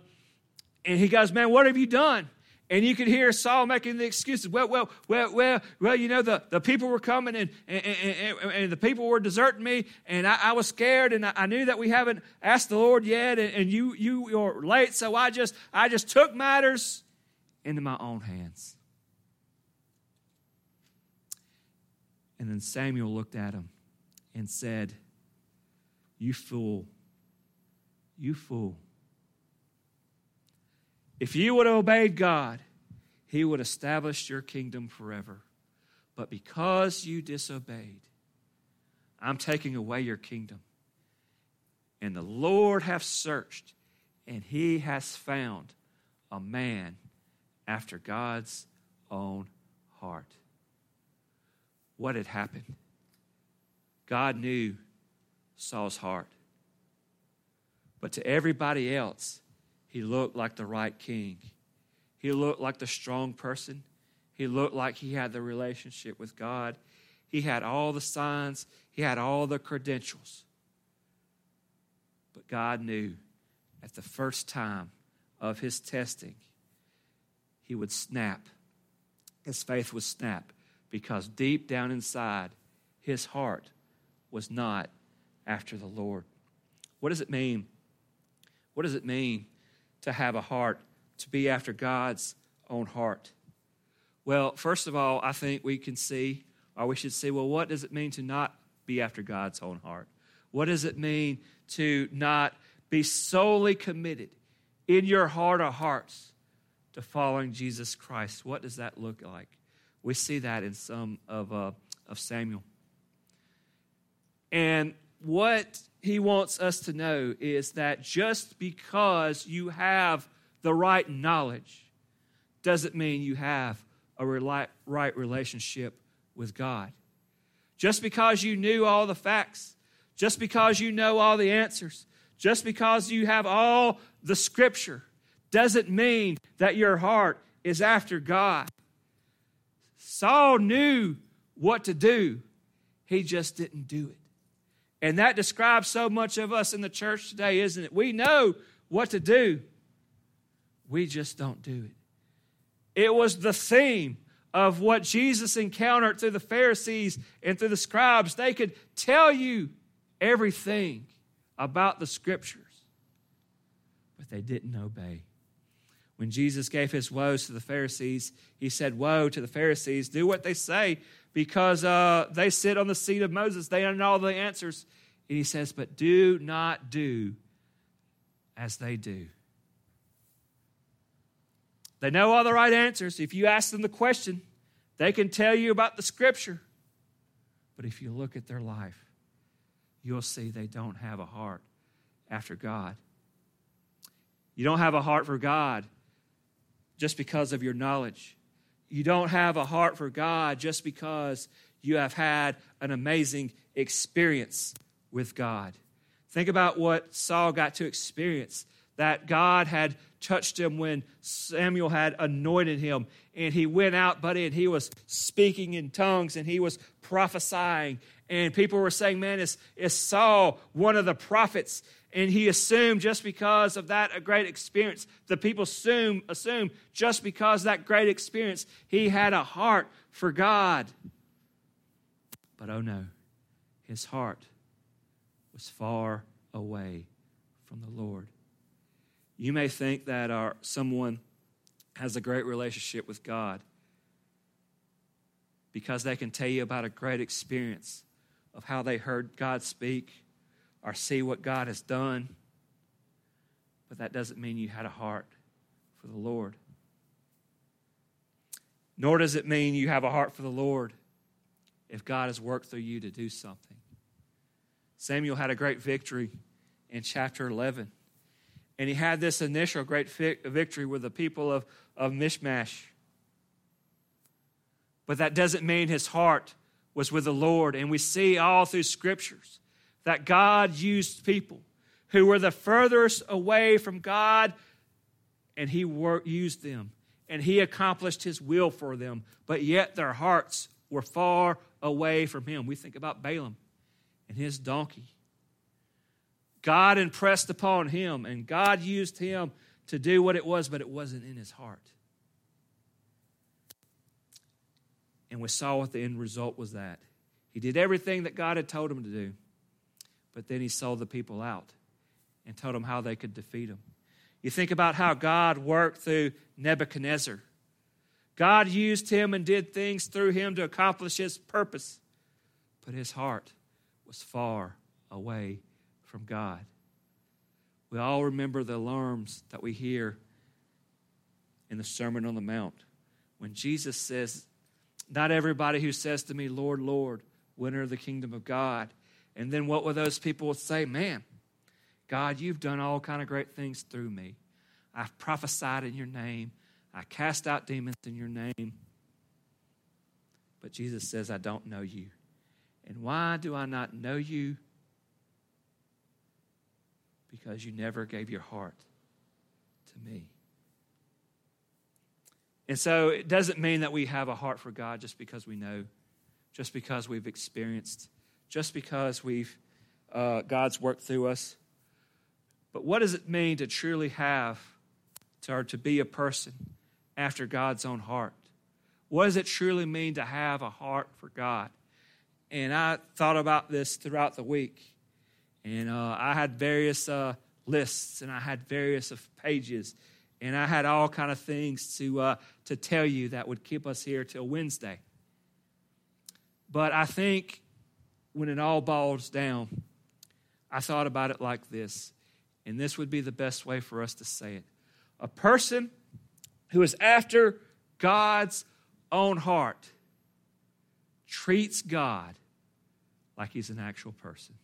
and 0.85 0.99
he 0.99 1.09
goes, 1.09 1.33
Man, 1.33 1.51
what 1.51 1.67
have 1.67 1.77
you 1.77 1.87
done? 1.87 2.29
And 2.69 2.85
you 2.85 2.97
could 2.97 3.07
hear 3.07 3.31
Saul 3.31 3.67
making 3.67 3.99
the 3.99 4.05
excuses. 4.05 4.49
Well, 4.49 4.67
well, 4.67 4.91
well, 5.07 5.33
well, 5.33 5.61
well, 5.81 5.95
you 5.95 6.09
know, 6.09 6.21
the, 6.23 6.43
the 6.51 6.61
people 6.61 6.89
were 6.89 6.99
coming 6.99 7.37
and, 7.37 7.51
and, 7.69 7.87
and, 7.87 8.53
and 8.53 8.73
the 8.73 8.77
people 8.77 9.07
were 9.07 9.21
deserting 9.21 9.63
me, 9.63 9.87
and 10.05 10.27
I, 10.27 10.37
I 10.43 10.53
was 10.53 10.67
scared, 10.67 11.13
and 11.13 11.25
I, 11.25 11.47
knew 11.47 11.67
that 11.67 11.79
we 11.79 11.91
haven't 11.91 12.25
asked 12.43 12.71
the 12.71 12.77
Lord 12.77 13.05
yet, 13.05 13.39
and, 13.39 13.55
and 13.55 13.71
you, 13.71 13.95
you 13.95 14.37
were 14.37 14.67
late, 14.67 14.95
so 14.95 15.15
I 15.15 15.31
just, 15.31 15.55
I 15.73 15.89
just 15.89 16.09
took 16.09 16.35
matters 16.35 17.05
into 17.65 17.83
my 17.83 17.97
own 18.01 18.21
hands. 18.21 18.77
And 22.39 22.51
then 22.51 22.61
Samuel 22.61 23.15
looked 23.15 23.37
at 23.37 23.55
him 23.55 23.69
and 24.35 24.51
said, 24.51 24.93
You 26.19 26.35
fool, 26.35 26.87
you 28.19 28.35
fool. 28.35 28.77
If 31.19 31.35
you 31.35 31.55
would 31.55 31.67
have 31.67 31.77
obeyed 31.77 32.17
God, 32.17 32.61
He 33.27 33.45
would 33.45 33.61
establish 33.61 34.29
your 34.29 34.43
kingdom 34.43 34.89
forever. 34.89 35.43
But 36.15 36.31
because 36.31 37.05
you 37.05 37.23
disobeyed, 37.23 38.01
I'm 39.21 39.37
taking 39.37 39.77
away 39.77 40.03
your 40.03 40.17
kingdom. 40.17 40.61
And 42.01 42.15
the 42.15 42.23
Lord 42.23 42.83
hath 42.83 43.03
searched, 43.03 43.73
and 44.27 44.43
He 44.43 44.81
has 44.81 45.17
found 45.17 45.73
a 46.31 46.41
man 46.41 46.97
after 47.67 47.99
God's 47.99 48.67
own 49.11 49.49
heart. 50.01 50.31
What 51.97 52.15
had 52.15 52.27
happened? 52.27 52.75
God 54.07 54.37
knew 54.37 54.77
Saul's 55.57 55.97
heart. 55.97 56.29
But 58.01 58.13
to 58.13 58.27
everybody 58.27 58.95
else, 58.95 59.41
he 59.87 60.03
looked 60.03 60.37
like 60.37 60.57
the 60.57 60.67
right 60.67 60.97
king. 60.99 61.39
He 62.19 62.33
looked 62.33 62.61
like 62.61 62.79
the 62.79 62.87
strong 62.87 63.33
person. 63.33 63.83
He 64.35 64.47
looked 64.47 64.75
like 64.75 64.97
he 64.97 65.15
had 65.15 65.33
the 65.33 65.41
relationship 65.41 66.19
with 66.19 66.37
God. 66.37 66.77
He 67.29 67.43
had 67.43 67.63
all 67.63 67.93
the 67.93 68.01
signs, 68.01 68.67
he 68.93 69.03
had 69.03 69.19
all 69.19 69.47
the 69.47 69.59
credentials. 69.59 70.45
But 72.35 72.47
God 72.47 72.83
knew 72.83 73.15
at 73.83 73.95
the 73.95 74.03
first 74.03 74.49
time 74.49 74.91
of 75.41 75.61
his 75.61 75.81
testing, 75.81 76.35
he 77.63 77.75
would 77.75 77.93
snap. 77.93 78.47
His 79.43 79.63
faith 79.63 79.93
would 79.93 80.03
snap 80.03 80.53
because 80.91 81.29
deep 81.29 81.69
down 81.69 81.91
inside, 81.91 82.51
his 83.01 83.27
heart 83.27 83.71
was 84.31 84.51
not 84.51 84.91
after 85.47 85.77
the 85.77 85.87
Lord. 85.87 86.25
What 87.01 87.11
does 87.11 87.21
it 87.21 87.31
mean? 87.31 87.67
What 88.77 88.83
does 88.83 88.95
it 88.95 89.07
mean 89.07 89.47
to 90.03 90.13
have 90.13 90.35
a 90.35 90.43
heart, 90.43 90.79
to 91.17 91.31
be 91.31 91.49
after 91.49 91.73
God's 91.73 92.35
own 92.69 92.85
heart? 92.85 93.33
Well, 94.27 94.55
first 94.55 94.87
of 94.87 94.95
all, 94.95 95.19
I 95.23 95.33
think 95.33 95.65
we 95.65 95.79
can 95.79 95.97
see, 95.97 96.45
or 96.77 96.87
we 96.87 96.95
should 96.95 97.15
see, 97.15 97.31
well, 97.31 97.49
what 97.49 97.71
does 97.71 97.85
it 97.85 97.93
mean 97.93 98.11
to 98.11 98.23
not 98.23 98.55
be 98.85 99.01
after 99.01 99.23
God's 99.23 99.61
own 99.61 99.81
heart? 99.83 100.09
What 100.51 100.67
does 100.67 100.85
it 100.85 100.99
mean 100.99 101.39
to 101.69 102.11
not 102.13 102.53
be 102.91 103.03
solely 103.03 103.75
committed 103.75 104.29
in 104.87 105.07
your 105.07 105.27
heart 105.27 105.63
of 105.63 105.73
hearts 105.73 106.35
to 106.93 107.01
following 107.01 107.55
Jesus 107.55 107.95
Christ? 107.95 108.45
What 108.45 108.61
does 108.61 108.77
that 108.77 109.01
look 109.01 109.23
like? 109.23 109.49
We 110.03 110.13
see 110.13 110.41
that 110.41 110.65
in 110.65 110.75
some 110.75 111.19
of, 111.27 111.51
uh, 111.51 111.71
of 112.07 112.19
Samuel. 112.19 112.63
And 114.53 114.93
what 115.27 115.81
he 116.01 116.21
wants 116.21 116.61
us 116.61 116.79
to 116.79 116.93
know 116.93 117.35
is 117.41 117.73
that 117.73 118.01
just 118.01 118.61
because 118.61 119.45
you 119.45 119.71
have 119.71 120.29
the 120.63 120.73
right 120.73 121.09
knowledge 121.11 121.85
doesn't 122.63 122.95
mean 122.95 123.23
you 123.23 123.35
have 123.35 123.85
a 124.19 124.25
right 124.25 125.17
relationship 125.17 125.99
with 126.37 126.55
God. 126.55 126.93
Just 127.77 128.03
because 128.03 128.45
you 128.45 128.57
knew 128.57 128.85
all 128.85 129.09
the 129.09 129.17
facts, 129.17 129.75
just 130.15 130.39
because 130.39 130.79
you 130.79 130.93
know 130.93 131.19
all 131.19 131.37
the 131.37 131.51
answers, 131.51 132.07
just 132.39 132.65
because 132.65 133.11
you 133.11 133.27
have 133.27 133.47
all 133.47 133.99
the 134.23 134.37
scripture, 134.37 135.03
doesn't 135.51 135.91
mean 135.91 136.39
that 136.59 136.77
your 136.77 136.99
heart 136.99 137.43
is 137.65 137.83
after 137.83 138.21
God. 138.21 138.69
Saul 139.99 140.59
knew 140.59 141.17
what 141.55 141.83
to 141.85 141.95
do, 141.95 142.43
he 143.05 143.25
just 143.25 143.57
didn't 143.57 143.89
do 143.89 144.11
it. 144.11 144.19
And 145.03 145.19
that 145.19 145.37
describes 145.37 145.89
so 145.89 146.09
much 146.09 146.39
of 146.39 146.53
us 146.53 146.73
in 146.73 146.81
the 146.81 146.89
church 146.89 147.31
today, 147.31 147.61
isn't 147.61 147.85
it? 147.85 147.93
We 147.93 148.13
know 148.13 148.55
what 148.89 149.11
to 149.11 149.21
do, 149.21 149.61
we 150.89 151.07
just 151.07 151.37
don't 151.37 151.61
do 151.63 151.85
it. 151.87 153.03
It 153.03 153.15
was 153.15 153.41
the 153.41 153.53
theme 153.53 154.17
of 154.55 154.81
what 154.81 155.03
Jesus 155.03 155.57
encountered 155.57 156.19
through 156.19 156.31
the 156.31 156.41
Pharisees 156.41 157.19
and 157.43 157.59
through 157.59 157.69
the 157.69 157.77
scribes. 157.77 158.37
They 158.37 158.55
could 158.55 158.73
tell 158.95 159.31
you 159.31 159.69
everything 160.21 161.07
about 161.59 162.01
the 162.01 162.07
scriptures, 162.07 162.63
but 164.17 164.31
they 164.31 164.41
didn't 164.41 164.75
obey. 164.75 165.25
When 166.17 166.31
Jesus 166.31 166.69
gave 166.69 166.93
his 166.93 167.13
woes 167.13 167.47
to 167.47 167.53
the 167.53 167.61
Pharisees, 167.61 168.33
he 168.59 168.69
said, 168.71 168.99
Woe 168.99 169.29
to 169.29 169.41
the 169.41 169.47
Pharisees, 169.47 170.09
do 170.09 170.27
what 170.27 170.43
they 170.43 170.55
say, 170.55 170.99
because 171.35 171.85
uh, 171.85 172.27
they 172.33 172.49
sit 172.49 172.79
on 172.79 172.87
the 172.87 172.95
seat 172.95 173.21
of 173.21 173.31
Moses. 173.31 173.69
They 173.69 173.83
know 173.93 174.13
all 174.13 174.19
the 174.19 174.35
answers. 174.35 174.87
And 175.29 175.37
he 175.37 175.45
says, 175.45 175.73
But 175.73 175.97
do 175.97 176.39
not 176.39 176.91
do 176.91 177.35
as 178.57 178.79
they 178.79 178.97
do. 178.97 179.27
They 182.01 182.11
know 182.11 182.33
all 182.33 182.45
the 182.45 182.53
right 182.53 182.73
answers. 182.73 183.21
If 183.21 183.35
you 183.35 183.47
ask 183.47 183.71
them 183.71 183.83
the 183.83 183.89
question, 183.89 184.41
they 184.97 185.13
can 185.13 185.29
tell 185.29 185.55
you 185.55 185.71
about 185.71 185.97
the 185.97 186.03
scripture. 186.03 186.63
But 187.77 187.85
if 187.85 188.01
you 188.01 188.11
look 188.11 188.37
at 188.37 188.47
their 188.47 188.61
life, 188.61 188.99
you'll 190.03 190.23
see 190.23 190.51
they 190.51 190.67
don't 190.67 190.97
have 190.97 191.21
a 191.21 191.27
heart 191.27 191.63
after 192.31 192.55
God. 192.55 192.97
You 194.55 194.65
don't 194.65 194.79
have 194.79 194.95
a 194.95 195.03
heart 195.03 195.27
for 195.27 195.37
God 195.37 195.85
just 196.99 197.17
because 197.17 197.53
of 197.53 197.63
your 197.63 197.75
knowledge. 197.75 198.37
You 198.89 199.03
don't 199.03 199.29
have 199.29 199.57
a 199.57 199.65
heart 199.65 199.97
for 199.97 200.11
God 200.11 200.59
just 200.59 200.85
because 200.85 201.49
you 201.83 201.97
have 201.97 202.15
had 202.15 202.57
an 202.81 202.91
amazing 202.91 203.53
experience 203.75 204.75
with 205.11 205.35
God. 205.35 205.75
Think 206.31 206.49
about 206.49 206.79
what 206.79 207.15
Saul 207.15 207.53
got 207.53 207.75
to 207.77 207.87
experience 207.87 208.67
that 208.97 209.27
God 209.27 209.67
had 209.67 209.97
touched 210.21 210.59
him 210.59 210.79
when 210.79 211.03
Samuel 211.21 211.89
had 211.89 212.17
anointed 212.19 212.79
him. 212.79 213.07
And 213.35 213.53
he 213.53 213.67
went 213.67 213.95
out, 213.95 214.21
buddy, 214.21 214.47
and 214.47 214.55
he 214.55 214.67
was 214.67 214.91
speaking 215.07 215.75
in 215.75 215.91
tongues 215.91 216.37
and 216.37 216.47
he 216.47 216.59
was 216.59 216.79
prophesying. 217.03 218.01
And 218.29 218.53
people 218.53 218.79
were 218.79 218.91
saying, 218.91 219.21
Man, 219.21 219.39
is, 219.39 219.59
is 219.77 219.95
Saul 219.95 220.59
one 220.73 220.97
of 220.97 221.05
the 221.05 221.15
prophets? 221.15 221.83
And 222.17 222.31
he 222.31 222.49
assumed 222.49 223.03
just 223.03 223.23
because 223.23 223.77
of 223.77 223.89
that 223.89 224.11
a 224.17 224.21
great 224.21 224.47
experience, 224.47 225.07
the 225.27 225.37
people 225.37 225.65
assume, 225.65 226.23
assume 226.31 226.71
just 226.95 227.23
because 227.23 227.65
that 227.65 227.85
great 227.85 228.09
experience, 228.09 228.65
he 228.89 229.11
had 229.11 229.35
a 229.35 229.45
heart 229.45 229.89
for 230.13 230.33
God. 230.33 230.87
But 232.57 232.71
oh 232.71 232.81
no, 232.81 233.05
his 233.85 234.07
heart 234.07 234.39
was 235.53 235.69
far 235.69 236.25
away 236.55 237.05
from 237.67 237.83
the 237.83 238.03
Lord. 238.03 238.29
You 239.37 239.53
may 239.53 239.69
think 239.69 240.07
that 240.07 240.31
our, 240.31 240.57
someone 240.63 241.21
has 241.97 242.17
a 242.17 242.23
great 242.23 242.47
relationship 242.47 243.07
with 243.07 243.23
God 243.23 243.61
because 245.75 246.03
they 246.03 246.17
can 246.17 246.31
tell 246.31 246.49
you 246.49 246.63
about 246.63 246.87
a 246.87 246.89
great 246.89 247.21
experience 247.21 248.05
of 248.55 248.65
how 248.65 248.83
they 248.83 248.97
heard 248.97 249.37
God 249.37 249.63
speak 249.63 250.15
or 250.87 250.95
see 250.95 251.21
what 251.21 251.43
God 251.43 251.67
has 251.67 251.83
done. 251.83 252.29
But 253.89 253.99
that 253.99 254.13
doesn't 254.13 254.39
mean 254.39 254.57
you 254.57 254.69
had 254.69 254.87
a 254.87 254.91
heart 254.91 255.27
for 256.01 256.07
the 256.07 256.17
Lord. 256.17 256.55
Nor 258.97 259.19
does 259.19 259.35
it 259.35 259.47
mean 259.47 259.75
you 259.75 259.89
have 259.89 260.05
a 260.05 260.11
heart 260.11 260.33
for 260.33 260.43
the 260.43 260.49
Lord 260.49 260.95
if 261.89 262.05
God 262.05 262.29
has 262.29 262.41
worked 262.41 262.67
through 262.67 262.81
you 262.81 263.01
to 263.01 263.11
do 263.11 263.29
something. 263.29 263.77
Samuel 264.97 265.37
had 265.37 265.51
a 265.51 265.57
great 265.57 265.83
victory 265.83 266.31
in 266.89 267.03
chapter 267.03 267.49
11. 267.49 267.91
And 268.79 268.89
he 268.89 268.95
had 268.95 269.21
this 269.21 269.43
initial 269.43 269.83
great 269.83 270.09
victory 270.09 270.87
with 270.87 271.03
the 271.03 271.11
people 271.11 271.51
of, 271.51 271.67
of 271.97 272.13
Michmash. 272.13 272.93
But 275.07 275.19
that 275.19 275.35
doesn't 275.35 275.67
mean 275.67 275.89
his 275.89 276.09
heart 276.09 276.55
was 276.95 277.11
with 277.11 277.25
the 277.25 277.35
Lord. 277.35 277.75
And 277.75 277.91
we 277.91 277.99
see 277.99 278.39
all 278.39 278.67
through 278.67 278.85
scriptures 278.85 279.61
that 280.07 280.25
God 280.25 280.77
used 280.77 281.25
people 281.25 281.61
who 282.09 282.27
were 282.27 282.39
the 282.39 282.53
furthest 282.53 283.25
away 283.29 283.77
from 283.77 283.99
God, 283.99 284.55
and 285.57 285.69
he 285.69 285.81
used 286.25 286.63
them. 286.63 286.93
And 287.29 287.43
he 287.43 287.59
accomplished 287.59 288.23
his 288.23 288.41
will 288.41 288.71
for 288.71 288.97
them, 288.97 289.25
but 289.47 289.65
yet 289.65 289.97
their 289.97 290.13
hearts 290.13 290.69
were 290.91 291.03
far 291.03 291.59
away 291.83 292.27
from 292.27 292.47
him. 292.47 292.67
We 292.67 292.77
think 292.77 292.95
about 292.95 293.21
Balaam 293.21 293.57
and 294.29 294.39
his 294.39 294.61
donkey. 294.61 295.07
God 296.63 296.99
impressed 296.99 297.51
upon 297.51 297.89
him, 297.89 298.27
and 298.27 298.47
God 298.47 298.83
used 298.83 299.19
him 299.19 299.51
to 299.89 299.99
do 299.99 300.23
what 300.23 300.37
it 300.37 300.47
was, 300.47 300.69
but 300.69 300.81
it 300.81 300.89
wasn't 300.89 301.25
in 301.25 301.35
his 301.35 301.51
heart. 301.51 301.83
And 305.33 305.41
we 305.41 305.49
saw 305.49 305.75
what 305.75 305.91
the 305.91 306.05
end 306.05 306.21
result 306.21 306.57
was 306.57 306.75
that. 306.75 307.01
He 307.53 307.59
did 307.59 307.77
everything 307.77 308.23
that 308.23 308.37
God 308.37 308.57
had 308.57 308.69
told 308.69 308.93
him 308.93 309.03
to 309.03 309.11
do, 309.11 309.33
but 310.37 310.49
then 310.49 310.61
he 310.61 310.69
sold 310.69 310.99
the 310.99 311.07
people 311.07 311.41
out 311.41 311.73
and 312.45 312.55
told 312.55 312.75
them 312.75 312.83
how 312.83 313.01
they 313.01 313.17
could 313.17 313.33
defeat 313.33 313.71
him. 313.71 313.79
You 314.43 314.51
think 314.51 314.71
about 314.71 314.95
how 314.95 315.15
God 315.15 315.57
worked 315.57 316.03
through 316.03 316.33
Nebuchadnezzar. 316.59 317.43
God 318.37 318.69
used 318.69 319.09
him 319.09 319.33
and 319.33 319.47
did 319.47 319.73
things 319.73 320.09
through 320.09 320.33
him 320.33 320.55
to 320.57 320.63
accomplish 320.63 321.17
his 321.17 321.39
purpose, 321.39 322.01
but 322.85 322.93
his 322.93 323.13
heart 323.13 323.55
was 324.07 324.23
far 324.23 324.77
away 325.11 325.61
from 326.05 326.27
God. 326.27 326.67
We 327.89 327.99
all 327.99 328.27
remember 328.27 328.63
the 328.63 328.77
alarms 328.77 329.43
that 329.49 329.63
we 329.63 329.73
hear 329.73 330.19
in 331.71 331.79
the 331.79 331.85
Sermon 331.85 332.27
on 332.27 332.35
the 332.35 332.43
Mount 332.43 332.85
when 333.39 333.55
Jesus 333.55 333.97
says, 333.97 334.45
Not 335.11 335.31
everybody 335.31 335.81
who 335.81 335.93
says 335.93 336.25
to 336.25 336.35
me, 336.35 336.51
Lord, 336.51 336.83
Lord, 336.83 337.23
will 337.57 337.69
enter 337.69 337.87
the 337.87 337.97
kingdom 337.97 338.35
of 338.35 338.45
God. 338.45 338.91
And 339.37 339.53
then 339.53 339.67
what 339.67 339.85
will 339.85 339.95
those 339.95 340.19
people 340.19 340.53
say? 340.55 340.85
Man, 340.85 341.23
God, 342.09 342.41
you've 342.41 342.59
done 342.59 342.81
all 342.81 342.99
kind 342.99 343.23
of 343.23 343.29
great 343.29 343.55
things 343.55 343.83
through 343.83 344.11
me. 344.11 344.37
I've 344.95 345.17
prophesied 345.19 345.85
in 345.85 345.95
your 345.95 346.07
name. 346.07 346.53
I 346.93 347.03
cast 347.05 347.47
out 347.47 347.67
demons 347.67 347.97
in 348.07 348.17
your 348.17 348.29
name. 348.29 348.73
But 350.63 350.73
Jesus 350.73 351.09
says, 351.09 351.31
I 351.31 351.37
don't 351.37 351.67
know 351.67 351.83
you. 351.83 352.07
And 352.89 353.03
why 353.03 353.37
do 353.37 353.55
I 353.55 353.67
not 353.67 353.93
know 353.93 354.17
you? 354.17 354.57
because 357.31 357.65
you 357.65 357.73
never 357.73 358.05
gave 358.07 358.31
your 358.31 358.41
heart 358.41 358.79
to 359.93 360.11
me. 360.11 360.27
And 362.69 362.79
so 362.79 363.11
it 363.11 363.29
doesn't 363.29 363.59
mean 363.59 363.83
that 363.83 363.93
we 363.93 364.07
have 364.07 364.29
a 364.29 364.35
heart 364.35 364.59
for 364.59 364.71
God 364.71 365.01
just 365.01 365.19
because 365.19 365.47
we 365.47 365.57
know, 365.57 365.85
just 366.53 366.73
because 366.73 367.09
we've 367.09 367.27
experienced, 367.27 368.09
just 368.49 368.75
because 368.75 369.23
we've 369.25 369.57
uh, 370.13 370.43
God's 370.43 370.81
worked 370.81 371.03
through 371.03 371.29
us. 371.29 371.57
But 372.73 372.85
what 372.85 373.01
does 373.01 373.15
it 373.15 373.29
mean 373.29 373.57
to 373.59 373.67
truly 373.67 374.11
have, 374.11 374.61
to, 375.43 375.55
or 375.55 375.65
to 375.65 375.79
be 375.79 375.99
a 376.01 376.05
person 376.05 376.53
after 377.17 377.47
God's 377.47 377.85
own 377.85 378.01
heart? 378.01 378.35
What 379.09 379.25
does 379.27 379.37
it 379.37 379.47
truly 379.47 379.87
mean 379.87 380.15
to 380.15 380.25
have 380.25 380.63
a 380.63 380.71
heart 380.71 381.09
for 381.19 381.29
God? 381.29 381.71
And 382.51 382.75
I 382.75 382.99
thought 383.17 383.37
about 383.37 383.71
this 383.71 383.97
throughout 383.97 384.37
the 384.37 384.43
week. 384.43 384.95
And 385.65 385.91
uh, 385.91 386.17
I 386.19 386.35
had 386.35 386.59
various 386.59 387.09
uh, 387.09 387.35
lists 387.67 388.23
and 388.23 388.31
I 388.31 388.41
had 388.41 388.69
various 388.69 389.13
pages 389.43 389.95
and 390.41 390.57
I 390.57 390.67
had 390.67 390.85
all 390.85 391.09
kind 391.09 391.31
of 391.31 391.39
things 391.39 391.97
to, 391.99 392.21
uh, 392.21 392.37
to 392.67 392.77
tell 392.77 393.07
you 393.07 393.31
that 393.31 393.49
would 393.49 393.65
keep 393.65 393.87
us 393.87 394.03
here 394.03 394.23
till 394.25 394.47
Wednesday. 394.47 394.99
But 396.71 396.93
I 396.93 397.05
think 397.05 397.63
when 398.37 398.51
it 398.51 398.59
all 398.59 398.83
boils 398.83 399.31
down, 399.31 399.69
I 400.71 400.81
thought 400.81 401.07
about 401.07 401.31
it 401.31 401.41
like 401.41 401.71
this, 401.71 402.13
and 402.67 402.79
this 402.79 402.99
would 402.99 403.09
be 403.09 403.23
the 403.23 403.33
best 403.33 403.65
way 403.65 403.81
for 403.81 404.03
us 404.03 404.15
to 404.15 404.25
say 404.25 404.57
it. 404.57 404.65
A 405.19 405.27
person 405.27 405.91
who 406.69 406.83
is 406.83 406.95
after 407.01 407.59
God's 407.99 408.67
own 409.11 409.39
heart 409.39 409.91
treats 411.27 411.81
God 411.81 412.35
like 413.39 413.51
he's 413.51 413.71
an 413.71 413.79
actual 413.79 414.13
person. 414.13 414.55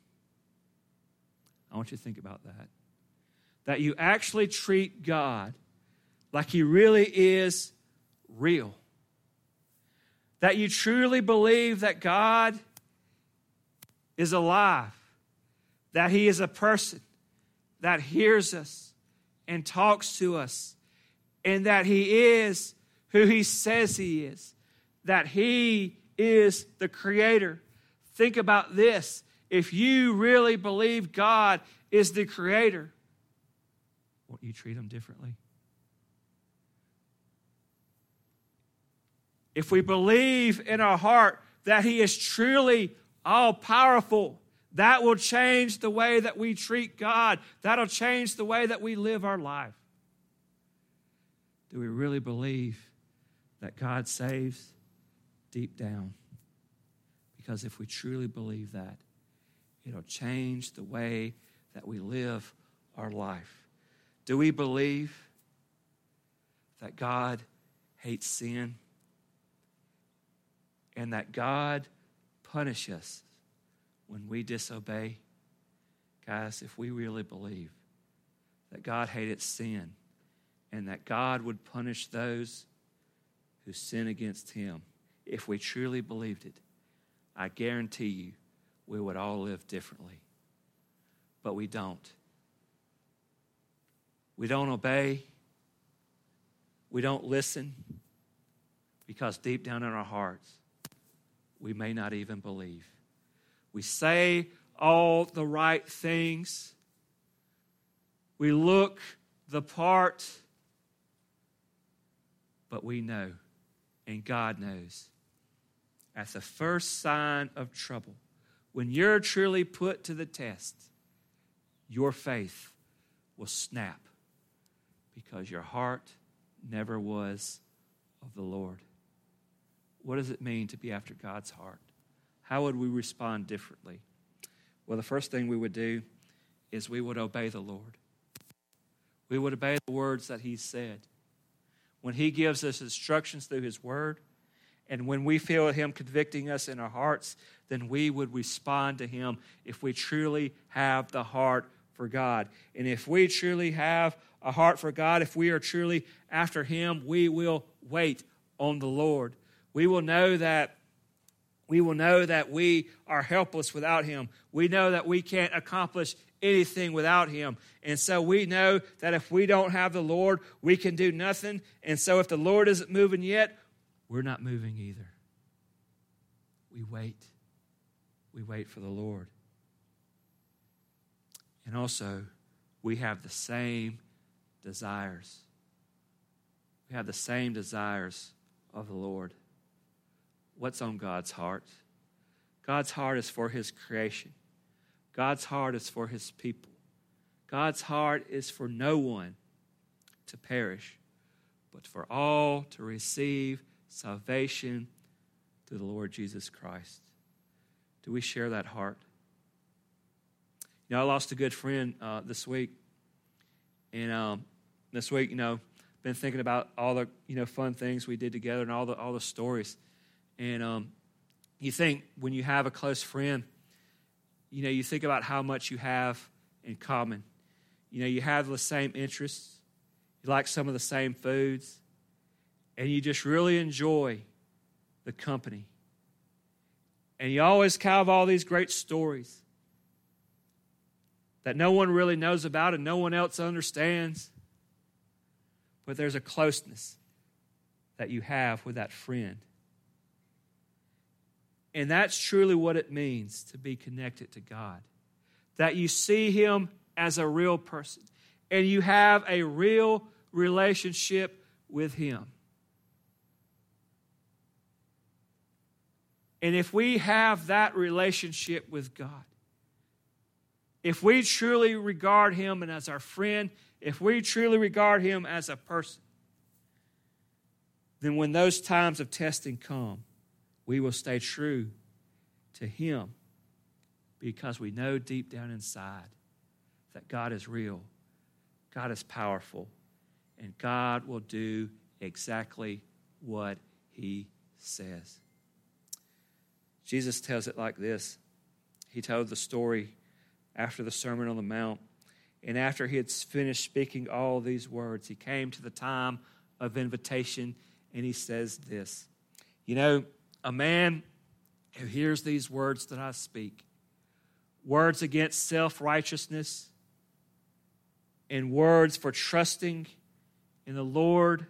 I 1.73 1.77
want 1.77 1.91
you 1.91 1.97
to 1.97 2.03
think 2.03 2.19
about 2.19 2.45
that. 2.45 2.69
That 3.65 3.81
you 3.81 3.95
actually 3.97 4.49
treat 4.49 5.03
God 5.03 5.55
like 6.33 6.51
He 6.51 6.63
really 6.63 7.05
is 7.05 7.73
real. 8.29 8.75
That 10.41 10.59
you 10.59 10.69
truly 10.69 11.21
believe 11.21 11.81
that 11.81 12.01
God 12.01 12.59
is 14.17 14.33
alive, 14.33 14.93
that 15.93 16.11
He 16.11 16.29
is 16.29 16.41
a 16.41 16.49
person 16.49 17.01
that 17.81 18.01
hears 18.01 18.55
us 18.55 18.93
and 19.49 19.67
talks 19.67 20.19
to 20.19 20.37
us, 20.37 20.77
and 21.45 21.67
that 21.67 21.87
He 21.87 22.37
is 22.37 22.75
who 23.09 23.27
He 23.27 23.43
says 23.43 23.97
He 23.97 24.25
is, 24.25 24.55
that 25.05 25.27
He 25.27 25.99
is 26.17 26.67
the 26.79 26.89
Creator. 26.89 27.61
Think 28.15 28.37
about 28.37 28.77
this 28.77 29.23
if 29.53 29.75
you 29.75 30.15
really 30.15 30.57
believe 30.57 31.13
God 31.13 31.61
is 31.91 32.13
the 32.13 32.25
creator, 32.25 32.91
won't 34.27 34.43
you 34.43 34.55
treat 34.55 34.79
him 34.79 34.89
differently? 34.89 35.37
If 39.55 39.71
we 39.71 39.83
believe 39.83 40.67
in 40.67 40.81
our 40.81 40.97
heart 40.97 41.39
that 41.65 41.85
he 41.85 42.01
is 42.01 42.17
truly 42.17 42.97
all 43.25 43.55
powerful, 43.55 44.41
that 44.73 45.03
will 45.03 45.17
change 45.17 45.79
the 45.79 45.91
way 45.91 46.21
that 46.21 46.37
we 46.37 46.55
treat 46.55 46.97
God. 46.97 47.39
That'll 47.63 47.87
change 47.87 48.37
the 48.37 48.45
way 48.45 48.67
that 48.67 48.81
we 48.81 48.97
live 48.97 49.25
our 49.25 49.39
life. 49.39 49.75
Do 51.71 51.79
we 51.79 51.89
really 51.89 52.21
believe 52.21 52.91
that 53.61 53.77
God 53.77 54.09
saves 54.09 54.73
deep 55.51 55.77
down? 55.77 56.15
Because 57.37 57.65
if 57.65 57.79
we 57.79 57.87
truly 57.87 58.27
believe 58.27 58.73
that, 58.73 58.99
It'll 59.85 60.03
change 60.03 60.73
the 60.73 60.85
way 60.85 61.35
that 61.75 61.87
we 61.87 61.99
live 61.99 62.55
our 62.97 63.11
life. 63.11 63.67
Do 64.25 64.39
we 64.39 64.51
believe 64.51 65.29
that 66.81 66.97
God 66.97 67.43
hates 67.97 68.27
sin 68.27 68.77
and 70.97 71.13
that 71.13 71.33
God 71.33 71.89
punishes 72.53 72.95
us 72.95 73.23
when 74.07 74.29
we 74.29 74.43
disobey? 74.43 75.19
Guys, 76.27 76.63
if 76.63 76.77
we 76.77 76.91
really 76.91 77.23
believe 77.23 77.73
that 78.71 78.83
God 78.83 79.09
hated 79.09 79.41
sin 79.41 79.95
and 80.71 80.89
that 80.89 81.05
God 81.05 81.43
would 81.43 81.65
punish 81.65 82.09
those 82.09 82.67
who 83.65 83.73
sin 83.73 84.07
against 84.07 84.51
him, 84.51 84.83
if 85.25 85.49
we 85.49 85.59
truly 85.59 86.01
believed 86.01 86.45
it, 86.45 86.59
I 87.35 87.49
guarantee 87.49 88.07
you 88.07 88.33
we 88.87 89.01
would 89.01 89.17
all 89.17 89.41
live 89.41 89.67
differently. 89.67 90.21
But 91.43 91.55
we 91.55 91.67
don't. 91.67 92.13
We 94.37 94.47
don't 94.47 94.69
obey. 94.69 95.25
We 96.91 97.01
don't 97.01 97.25
listen 97.25 97.75
because 99.07 99.39
deep 99.39 99.65
down 99.65 99.83
in 99.83 99.89
our 99.89 100.05
hearts, 100.05 100.51
we 101.63 101.73
may 101.73 101.93
not 101.93 102.13
even 102.13 102.41
believe. 102.41 102.85
We 103.73 103.83
say 103.83 104.49
all 104.79 105.25
the 105.25 105.47
right 105.47 105.89
things. 105.89 106.75
We 108.37 108.51
look 108.51 109.01
the 109.49 109.63
part, 109.63 110.29
but 112.69 112.83
we 112.83 113.01
know, 113.01 113.33
and 114.09 114.25
God 114.25 114.59
knows, 114.59 115.09
at 116.17 116.29
the 116.29 116.41
first 116.41 117.01
sign 117.01 117.49
of 117.55 117.73
trouble, 117.73 118.17
when 118.73 118.91
you're 118.91 119.21
truly 119.21 119.63
put 119.63 120.03
to 120.05 120.15
the 120.15 120.27
test, 120.27 120.75
your 121.89 122.11
faith 122.11 122.73
will 123.37 123.47
snap 123.47 124.01
because 125.15 125.49
your 125.49 125.63
heart 125.63 126.11
never 126.69 126.99
was 126.99 127.61
of 128.21 128.35
the 128.35 128.43
Lord. 128.43 128.81
What 130.03 130.17
does 130.17 130.31
it 130.31 130.41
mean 130.41 130.67
to 130.69 130.77
be 130.77 130.93
after 130.93 131.15
God's 131.15 131.51
heart? 131.51 131.79
How 132.43 132.63
would 132.63 132.77
we 132.77 132.89
respond 132.89 133.47
differently? 133.47 134.01
Well, 134.87 134.97
the 134.97 135.03
first 135.03 135.31
thing 135.31 135.49
we 135.49 135.57
would 135.57 135.73
do 135.73 136.03
is 136.71 136.89
we 136.89 137.01
would 137.01 137.19
obey 137.19 137.49
the 137.49 137.61
Lord. 137.61 137.97
We 139.29 139.39
would 139.39 139.53
obey 139.53 139.79
the 139.87 139.93
words 139.93 140.29
that 140.29 140.41
He 140.41 140.57
said. 140.57 141.01
When 142.01 142.15
He 142.15 142.31
gives 142.31 142.65
us 142.65 142.81
instructions 142.81 143.47
through 143.47 143.63
His 143.63 143.83
Word, 143.83 144.21
and 144.89 145.07
when 145.07 145.25
we 145.25 145.39
feel 145.39 145.73
Him 145.73 145.93
convicting 145.93 146.51
us 146.51 146.69
in 146.69 146.81
our 146.81 146.89
hearts, 146.89 147.37
then 147.69 147.89
we 147.89 148.11
would 148.11 148.35
respond 148.35 148.99
to 148.99 149.07
Him 149.07 149.39
if 149.65 149.83
we 149.83 149.93
truly 149.93 150.53
have 150.69 151.13
the 151.13 151.23
heart 151.23 151.71
for 151.95 152.09
God. 152.09 152.49
And 152.75 152.87
if 152.87 153.07
we 153.07 153.29
truly 153.29 153.71
have 153.71 154.17
a 154.43 154.51
heart 154.51 154.79
for 154.79 154.91
God, 154.91 155.23
if 155.23 155.37
we 155.37 155.51
are 155.51 155.61
truly 155.61 156.05
after 156.31 156.65
Him, 156.65 157.05
we 157.07 157.29
will 157.29 157.65
wait 157.89 158.25
on 158.59 158.81
the 158.81 158.87
Lord. 158.87 159.35
We 159.73 159.87
will 159.87 160.03
know 160.03 160.37
that 160.37 160.77
we 161.69 161.81
will 161.81 161.95
know 161.95 162.27
that 162.27 162.51
we 162.51 162.91
are 163.07 163.23
helpless 163.23 163.73
without 163.73 164.05
him. 164.05 164.29
We 164.51 164.69
know 164.69 164.91
that 164.91 165.07
we 165.07 165.23
can't 165.23 165.55
accomplish 165.55 166.17
anything 166.43 166.93
without 166.93 167.31
him. 167.31 167.57
And 167.83 167.99
so 167.99 168.21
we 168.21 168.45
know 168.45 168.81
that 168.99 169.15
if 169.15 169.31
we 169.31 169.47
don't 169.47 169.71
have 169.71 169.95
the 169.95 170.03
Lord, 170.03 170.41
we 170.61 170.77
can 170.77 170.97
do 170.97 171.11
nothing. 171.11 171.63
And 171.83 171.99
so 171.99 172.19
if 172.21 172.29
the 172.29 172.37
Lord 172.37 172.69
isn't 172.69 172.91
moving 172.91 173.23
yet, 173.23 173.59
we're 174.09 174.21
not 174.21 174.43
moving 174.43 174.77
either. 174.77 175.09
We 176.75 176.83
wait. 176.83 177.25
We 178.35 178.43
wait 178.43 178.69
for 178.69 178.81
the 178.81 178.89
Lord. 178.89 179.29
And 181.65 181.77
also, 181.77 182.25
we 182.83 182.97
have 182.97 183.23
the 183.23 183.31
same 183.31 183.99
desires. 184.63 185.39
We 186.91 186.97
have 186.97 187.07
the 187.07 187.13
same 187.13 187.53
desires 187.53 188.33
of 188.75 188.89
the 188.89 188.95
Lord. 188.95 189.33
What's 190.63 190.81
on 190.81 190.97
God's 190.97 191.33
heart? 191.33 191.65
God's 192.65 192.93
heart 192.93 193.19
is 193.19 193.29
for 193.29 193.49
His 193.49 193.73
creation, 193.73 194.33
God's 195.13 195.47
heart 195.47 195.75
is 195.75 195.91
for 195.91 196.07
His 196.07 196.31
people. 196.31 196.71
God's 197.49 197.83
heart 197.83 198.27
is 198.31 198.49
for 198.49 198.69
no 198.69 198.97
one 198.97 199.35
to 200.29 200.37
perish, 200.37 201.01
but 201.75 201.85
for 201.85 202.07
all 202.09 202.63
to 202.71 202.85
receive 202.85 203.61
salvation 203.89 204.87
through 205.67 205.79
the 205.79 205.85
Lord 205.85 206.13
Jesus 206.13 206.49
Christ. 206.49 207.01
Do 208.05 208.13
we 208.13 208.21
share 208.21 208.51
that 208.51 208.67
heart? 208.67 208.99
You 210.89 210.95
know, 210.95 211.03
I 211.03 211.05
lost 211.05 211.33
a 211.33 211.35
good 211.35 211.53
friend 211.53 211.95
uh, 212.01 212.21
this 212.25 212.47
week, 212.47 212.71
and 213.93 214.13
um, 214.13 214.45
this 214.93 215.11
week, 215.11 215.29
you 215.29 215.37
know, 215.37 215.59
been 216.05 216.15
thinking 216.15 216.41
about 216.41 216.69
all 216.79 216.95
the 216.95 217.09
you 217.27 217.35
know 217.35 217.47
fun 217.47 217.75
things 217.75 218.07
we 218.07 218.17
did 218.17 218.31
together 218.31 218.63
and 218.63 218.71
all 218.71 218.87
the 218.87 218.95
all 218.95 219.13
the 219.13 219.21
stories. 219.21 219.77
And 220.43 220.61
um, 220.61 220.89
you 221.61 221.71
think 221.71 222.03
when 222.19 222.33
you 222.33 222.43
have 222.43 222.67
a 222.67 222.71
close 222.73 223.01
friend, 223.01 223.45
you 224.51 224.65
know, 224.65 224.71
you 224.71 224.83
think 224.83 225.05
about 225.05 225.23
how 225.23 225.41
much 225.41 225.71
you 225.71 225.79
have 225.79 226.29
in 226.65 226.75
common. 226.75 227.23
You 227.93 228.01
know, 228.01 228.09
you 228.09 228.23
have 228.23 228.49
the 228.49 228.59
same 228.59 228.91
interests, 228.97 229.61
you 230.21 230.31
like 230.31 230.49
some 230.49 230.67
of 230.67 230.75
the 230.75 230.81
same 230.81 231.15
foods, 231.15 231.79
and 232.77 232.89
you 232.89 233.01
just 233.01 233.25
really 233.25 233.59
enjoy 233.59 234.23
the 235.05 235.13
company. 235.13 235.69
And 237.21 237.31
you 237.31 237.41
always 237.41 237.81
have 237.81 238.09
all 238.09 238.27
these 238.27 238.43
great 238.43 238.73
stories 238.73 239.43
that 241.45 241.55
no 241.55 241.71
one 241.71 241.89
really 241.89 242.17
knows 242.17 242.45
about 242.45 242.75
and 242.75 242.83
no 242.83 242.97
one 242.97 243.15
else 243.15 243.39
understands. 243.39 244.33
But 245.87 245.97
there's 245.97 246.17
a 246.17 246.21
closeness 246.21 246.97
that 247.97 248.11
you 248.11 248.23
have 248.23 248.67
with 248.67 248.75
that 248.75 248.91
friend. 248.91 249.37
And 251.75 251.91
that's 251.91 252.19
truly 252.19 252.55
what 252.55 252.77
it 252.77 252.93
means 252.93 253.45
to 253.45 253.59
be 253.59 253.77
connected 253.77 254.33
to 254.33 254.41
God. 254.41 254.83
That 255.57 255.77
you 255.77 255.89
see 255.89 256.31
Him 256.31 256.69
as 256.97 257.19
a 257.19 257.27
real 257.27 257.59
person 257.59 258.03
and 258.51 258.67
you 258.67 258.83
have 258.83 259.25
a 259.27 259.43
real 259.43 260.05
relationship 260.31 261.45
with 261.71 261.95
Him. 261.95 262.27
And 266.43 266.55
if 266.55 266.73
we 266.73 266.99
have 266.99 267.47
that 267.47 267.77
relationship 267.77 268.69
with 268.69 268.95
God, 268.95 269.25
if 270.83 271.03
we 271.03 271.23
truly 271.23 271.77
regard 271.77 272.35
Him 272.35 272.63
and 272.63 272.71
as 272.71 272.89
our 272.89 272.99
friend, 272.99 273.51
if 273.81 274.01
we 274.01 274.21
truly 274.21 274.59
regard 274.59 275.03
Him 275.03 275.25
as 275.25 275.49
a 275.49 275.57
person, 275.57 276.03
then 278.01 278.17
when 278.17 278.33
those 278.33 278.61
times 278.61 279.01
of 279.01 279.11
testing 279.11 279.57
come, 279.57 280.05
we 280.67 280.81
will 280.81 280.93
stay 280.93 281.19
true 281.19 281.71
to 282.55 282.67
Him 282.67 283.15
because 284.19 284.61
we 284.61 284.71
know 284.71 284.99
deep 284.99 285.31
down 285.31 285.51
inside 285.51 286.09
that 286.95 287.09
God 287.09 287.33
is 287.33 287.49
real, 287.49 287.81
God 288.75 288.91
is 288.91 289.03
powerful, 289.03 289.69
and 290.39 290.57
God 290.59 291.07
will 291.07 291.21
do 291.21 291.69
exactly 292.01 292.83
what 293.21 293.59
He 293.91 294.29
says. 294.59 295.21
Jesus 296.85 297.21
tells 297.21 297.49
it 297.49 297.57
like 297.57 297.77
this 297.77 298.19
He 298.89 299.01
told 299.01 299.29
the 299.29 299.37
story 299.37 299.95
after 300.55 300.83
the 300.83 300.91
Sermon 300.91 301.29
on 301.29 301.37
the 301.37 301.43
Mount. 301.43 301.81
And 302.45 302.59
after 302.59 302.87
he 302.87 302.97
had 302.97 303.11
finished 303.11 303.65
speaking 303.65 304.09
all 304.09 304.41
these 304.41 304.69
words, 304.69 305.09
he 305.09 305.15
came 305.15 305.51
to 305.53 305.63
the 305.63 305.71
time 305.71 306.19
of 306.59 306.77
invitation 306.77 307.55
and 307.95 308.05
he 308.05 308.13
says 308.13 308.59
this 308.59 309.07
You 309.67 309.77
know, 309.77 310.05
a 310.45 310.53
man 310.53 311.03
who 311.77 311.87
hears 311.87 312.23
these 312.23 312.51
words 312.51 312.87
that 312.87 312.99
I 312.99 313.13
speak, 313.13 313.65
words 314.65 315.03
against 315.03 315.47
self 315.47 315.81
righteousness, 315.81 316.69
and 318.29 318.51
words 318.51 318.97
for 318.97 319.13
trusting 319.13 319.87
in 320.67 320.75
the 320.75 320.85
Lord. 320.85 321.47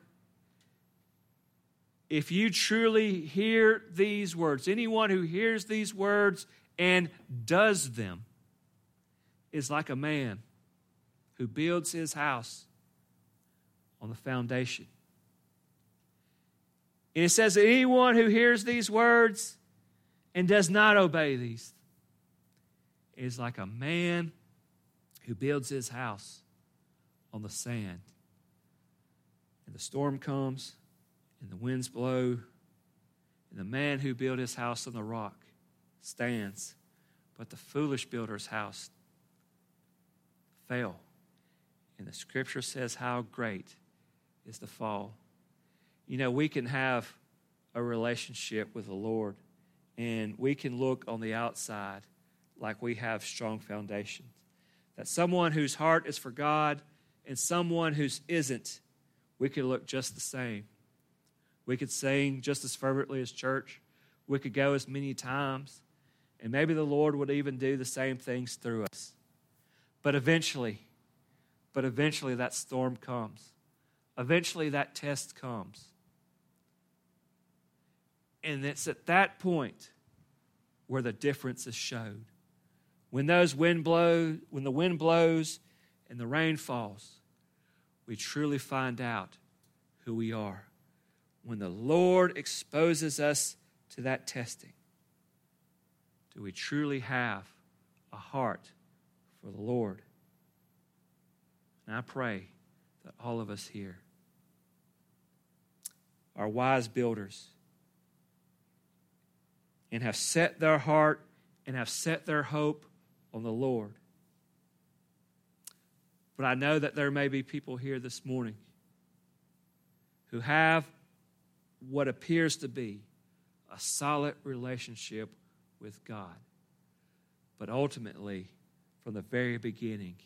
If 2.11 2.31
you 2.31 2.51
truly 2.51 3.21
hear 3.21 3.83
these 3.91 4.37
words, 4.37 4.69
anyone 4.69 5.09
who 5.09 5.23
hears 5.23 5.65
these 5.65 5.95
words 5.95 6.47
and 6.79 7.09
does 7.45 7.93
them 7.93 8.25
is 9.51 9.71
like 9.71 9.89
a 9.89 9.97
man 9.97 10.43
who 11.35 11.47
builds 11.47 11.93
his 11.93 12.13
house 12.13 12.67
on 14.01 14.11
the 14.11 14.15
foundation 14.15 14.87
and 17.15 17.25
it 17.25 17.29
says 17.29 17.55
that 17.55 17.67
anyone 17.67 18.17
who 18.17 18.27
hears 18.27 18.65
these 18.65 18.91
words 18.91 19.57
and 20.35 20.49
does 20.49 20.71
not 20.71 20.97
obey 20.97 21.37
these 21.37 21.75
is 23.17 23.39
like 23.39 23.59
a 23.59 23.67
man 23.67 24.33
who 25.27 25.35
builds 25.35 25.69
his 25.69 25.91
house 25.91 26.41
on 27.33 27.43
the 27.43 27.51
sand. 27.51 28.01
And 29.67 29.75
the 29.75 29.79
storm 29.79 30.19
comes, 30.19 30.73
and 31.41 31.51
the 31.51 31.57
winds 31.57 31.89
blow, 31.89 32.39
and 33.51 33.59
the 33.59 33.65
man 33.65 34.01
who 34.01 34.15
built 34.15 34.39
his 34.39 34.55
house 34.55 34.87
on 34.87 34.95
the 34.95 35.03
rock 35.03 35.45
stands. 36.01 36.75
But 37.37 37.51
the 37.51 37.57
foolish 37.57 38.07
builder's 38.07 38.47
house 38.47 38.91
fell. 40.67 40.97
And 41.99 42.09
the 42.09 42.13
scripture 42.13 42.63
says 42.63 42.95
how 42.95 43.23
great 43.31 43.77
is 44.47 44.59
the 44.59 44.67
fall 44.67 45.19
you 46.13 46.19
know, 46.19 46.31
we 46.31 46.47
can 46.47 46.67
have 46.67 47.11
a 47.75 47.83
relationship 47.83 48.75
with 48.75 48.85
the 48.85 48.93
Lord 48.93 49.35
and 49.97 50.35
we 50.37 50.55
can 50.55 50.79
look 50.79 51.07
on 51.09 51.23
the 51.23 51.33
outside 51.33 52.03
like 52.61 52.83
we 52.83 52.97
have 52.97 53.25
strong 53.25 53.61
foundations. 53.61 54.29
That 54.99 55.09
someone 55.09 55.53
whose 55.53 55.75
heart 55.75 56.07
is 56.07 56.19
for 56.19 56.31
God 56.31 56.83
and 57.25 57.39
someone 57.39 57.95
whose 57.95 58.21
isn't, 58.29 58.81
we 59.39 59.49
could 59.49 59.65
look 59.65 59.87
just 59.87 60.15
the 60.15 60.21
same. 60.21 60.65
We 61.65 61.79
could 61.79 61.91
sing 61.91 62.43
just 62.43 62.63
as 62.63 62.77
fervently 62.77 63.23
as 63.23 63.33
church. 63.33 63.81
We 64.27 64.39
could 64.39 64.53
go 64.53 64.75
as 64.75 64.87
many 64.87 65.15
times. 65.15 65.81
And 66.41 66.53
maybe 66.53 66.75
the 66.75 66.85
Lord 66.85 67.17
would 67.17 67.31
even 67.31 67.57
do 67.57 67.79
the 67.79 67.87
same 67.87 68.19
things 68.19 68.57
through 68.57 68.85
us. 68.93 69.15
But 70.03 70.15
eventually, 70.15 70.81
but 71.73 71.87
eventually 71.87 72.35
that 72.35 72.53
storm 72.53 72.97
comes. 72.97 73.55
Eventually 74.19 74.69
that 74.69 74.95
test 74.95 75.35
comes. 75.35 75.87
And 78.45 78.65
it's 78.65 78.89
at 78.89 79.07
that 79.07 79.39
point 79.39 79.91
where 80.87 81.03
the 81.03 81.13
difference 81.13 81.67
is 81.67 81.75
showed. 81.75 82.25
When 83.11 83.27
those 83.27 83.55
wind 83.55 83.85
blow, 83.85 84.39
when 84.51 84.65
the 84.65 84.71
wind 84.71 84.99
blows 84.99 85.61
and 86.11 86.19
the 86.19 86.27
rain 86.27 86.57
falls, 86.57 87.21
we 88.07 88.17
truly 88.17 88.59
find 88.59 89.01
out 89.01 89.37
who 90.05 90.15
we 90.15 90.33
are. 90.33 90.65
When 91.45 91.59
the 91.59 91.69
Lord 91.69 92.37
exposes 92.37 93.21
us 93.21 93.57
to 93.95 94.03
that 94.03 94.27
testing, 94.27 94.73
do 96.35 96.43
we 96.43 96.53
truly 96.53 97.01
have 97.01 97.47
a 98.13 98.17
heart 98.17 98.71
for 99.41 99.51
the 99.51 99.61
Lord? 99.61 100.03
And 101.87 101.97
I 101.97 102.01
pray 102.01 102.47
that 103.05 103.15
all 103.23 103.41
of 103.41 103.51
us 103.51 103.67
here 103.67 103.99
are 106.35 106.49
wise 106.49 106.89
builders 106.89 107.49
and 109.93 110.03
have 110.03 110.17
set 110.17 110.59
their 110.59 110.79
heart 110.79 111.21
and 111.67 111.77
have 111.77 111.89
set 111.89 112.27
their 112.27 112.43
hope 112.43 112.87
on 113.33 113.43
the 113.43 113.53
Lord. 113.53 113.93
But 116.37 116.47
I 116.47 116.55
know 116.55 116.79
that 116.79 116.95
there 116.97 117.11
may 117.11 117.29
be 117.29 117.43
people 117.43 117.77
here 117.77 118.01
this 118.01 118.25
morning 118.25 118.57
who 120.31 120.41
have 120.41 120.87
what 121.91 122.09
appears 122.09 122.57
to 122.57 122.69
be 122.69 123.03
a 123.73 123.79
solid 123.79 124.35
relationship 124.45 125.29
with 125.79 126.03
God. 126.05 126.37
But 127.59 127.69
ultimately, 127.69 128.49
from 129.05 129.15
the 129.15 129.21
very 129.21 129.59
beginning, 129.59 130.17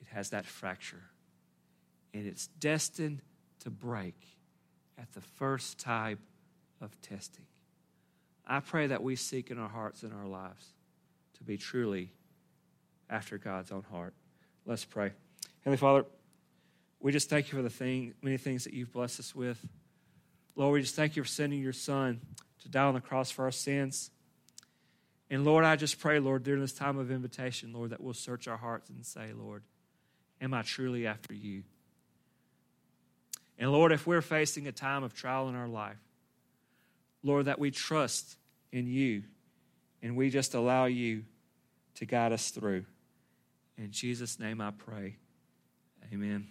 it 0.00 0.08
has 0.08 0.30
that 0.30 0.44
fracture. 0.44 1.02
And 2.12 2.26
it's 2.26 2.46
destined 2.46 3.22
to 3.60 3.70
break 3.70 4.14
at 4.98 5.10
the 5.12 5.20
first 5.20 5.78
type 5.78 6.18
of 6.80 7.00
testing. 7.00 7.46
I 8.46 8.60
pray 8.60 8.88
that 8.88 9.02
we 9.02 9.16
seek 9.16 9.50
in 9.50 9.58
our 9.58 9.68
hearts 9.68 10.02
and 10.02 10.12
our 10.12 10.26
lives 10.26 10.66
to 11.38 11.44
be 11.44 11.56
truly 11.56 12.10
after 13.08 13.38
God's 13.38 13.70
own 13.70 13.84
heart. 13.90 14.14
Let's 14.66 14.84
pray. 14.84 15.12
Heavenly 15.60 15.78
Father, 15.78 16.04
we 17.00 17.12
just 17.12 17.28
thank 17.28 17.50
you 17.50 17.56
for 17.58 17.62
the 17.62 17.70
thing, 17.70 18.14
many 18.22 18.36
things 18.36 18.64
that 18.64 18.72
you've 18.72 18.92
blessed 18.92 19.20
us 19.20 19.34
with. 19.34 19.64
Lord, 20.54 20.74
we 20.74 20.80
just 20.82 20.94
thank 20.94 21.16
you 21.16 21.22
for 21.22 21.28
sending 21.28 21.60
your 21.60 21.72
Son 21.72 22.20
to 22.62 22.68
die 22.68 22.84
on 22.84 22.94
the 22.94 23.00
cross 23.00 23.30
for 23.30 23.44
our 23.44 23.52
sins. 23.52 24.10
And 25.30 25.44
Lord, 25.44 25.64
I 25.64 25.76
just 25.76 25.98
pray, 25.98 26.18
Lord, 26.18 26.42
during 26.42 26.60
this 26.60 26.74
time 26.74 26.98
of 26.98 27.10
invitation, 27.10 27.72
Lord, 27.72 27.90
that 27.90 28.02
we'll 28.02 28.14
search 28.14 28.48
our 28.48 28.56
hearts 28.56 28.90
and 28.90 29.04
say, 29.04 29.30
Lord, 29.34 29.62
am 30.40 30.52
I 30.52 30.62
truly 30.62 31.06
after 31.06 31.32
you? 31.32 31.62
And 33.58 33.72
Lord, 33.72 33.92
if 33.92 34.06
we're 34.06 34.20
facing 34.20 34.66
a 34.66 34.72
time 34.72 35.04
of 35.04 35.14
trial 35.14 35.48
in 35.48 35.54
our 35.54 35.68
life, 35.68 35.98
Lord, 37.22 37.46
that 37.46 37.58
we 37.58 37.70
trust 37.70 38.36
in 38.72 38.86
you 38.86 39.22
and 40.02 40.16
we 40.16 40.30
just 40.30 40.54
allow 40.54 40.86
you 40.86 41.24
to 41.94 42.06
guide 42.06 42.32
us 42.32 42.50
through. 42.50 42.84
In 43.78 43.90
Jesus' 43.90 44.38
name 44.38 44.60
I 44.60 44.70
pray. 44.70 45.16
Amen. 46.12 46.48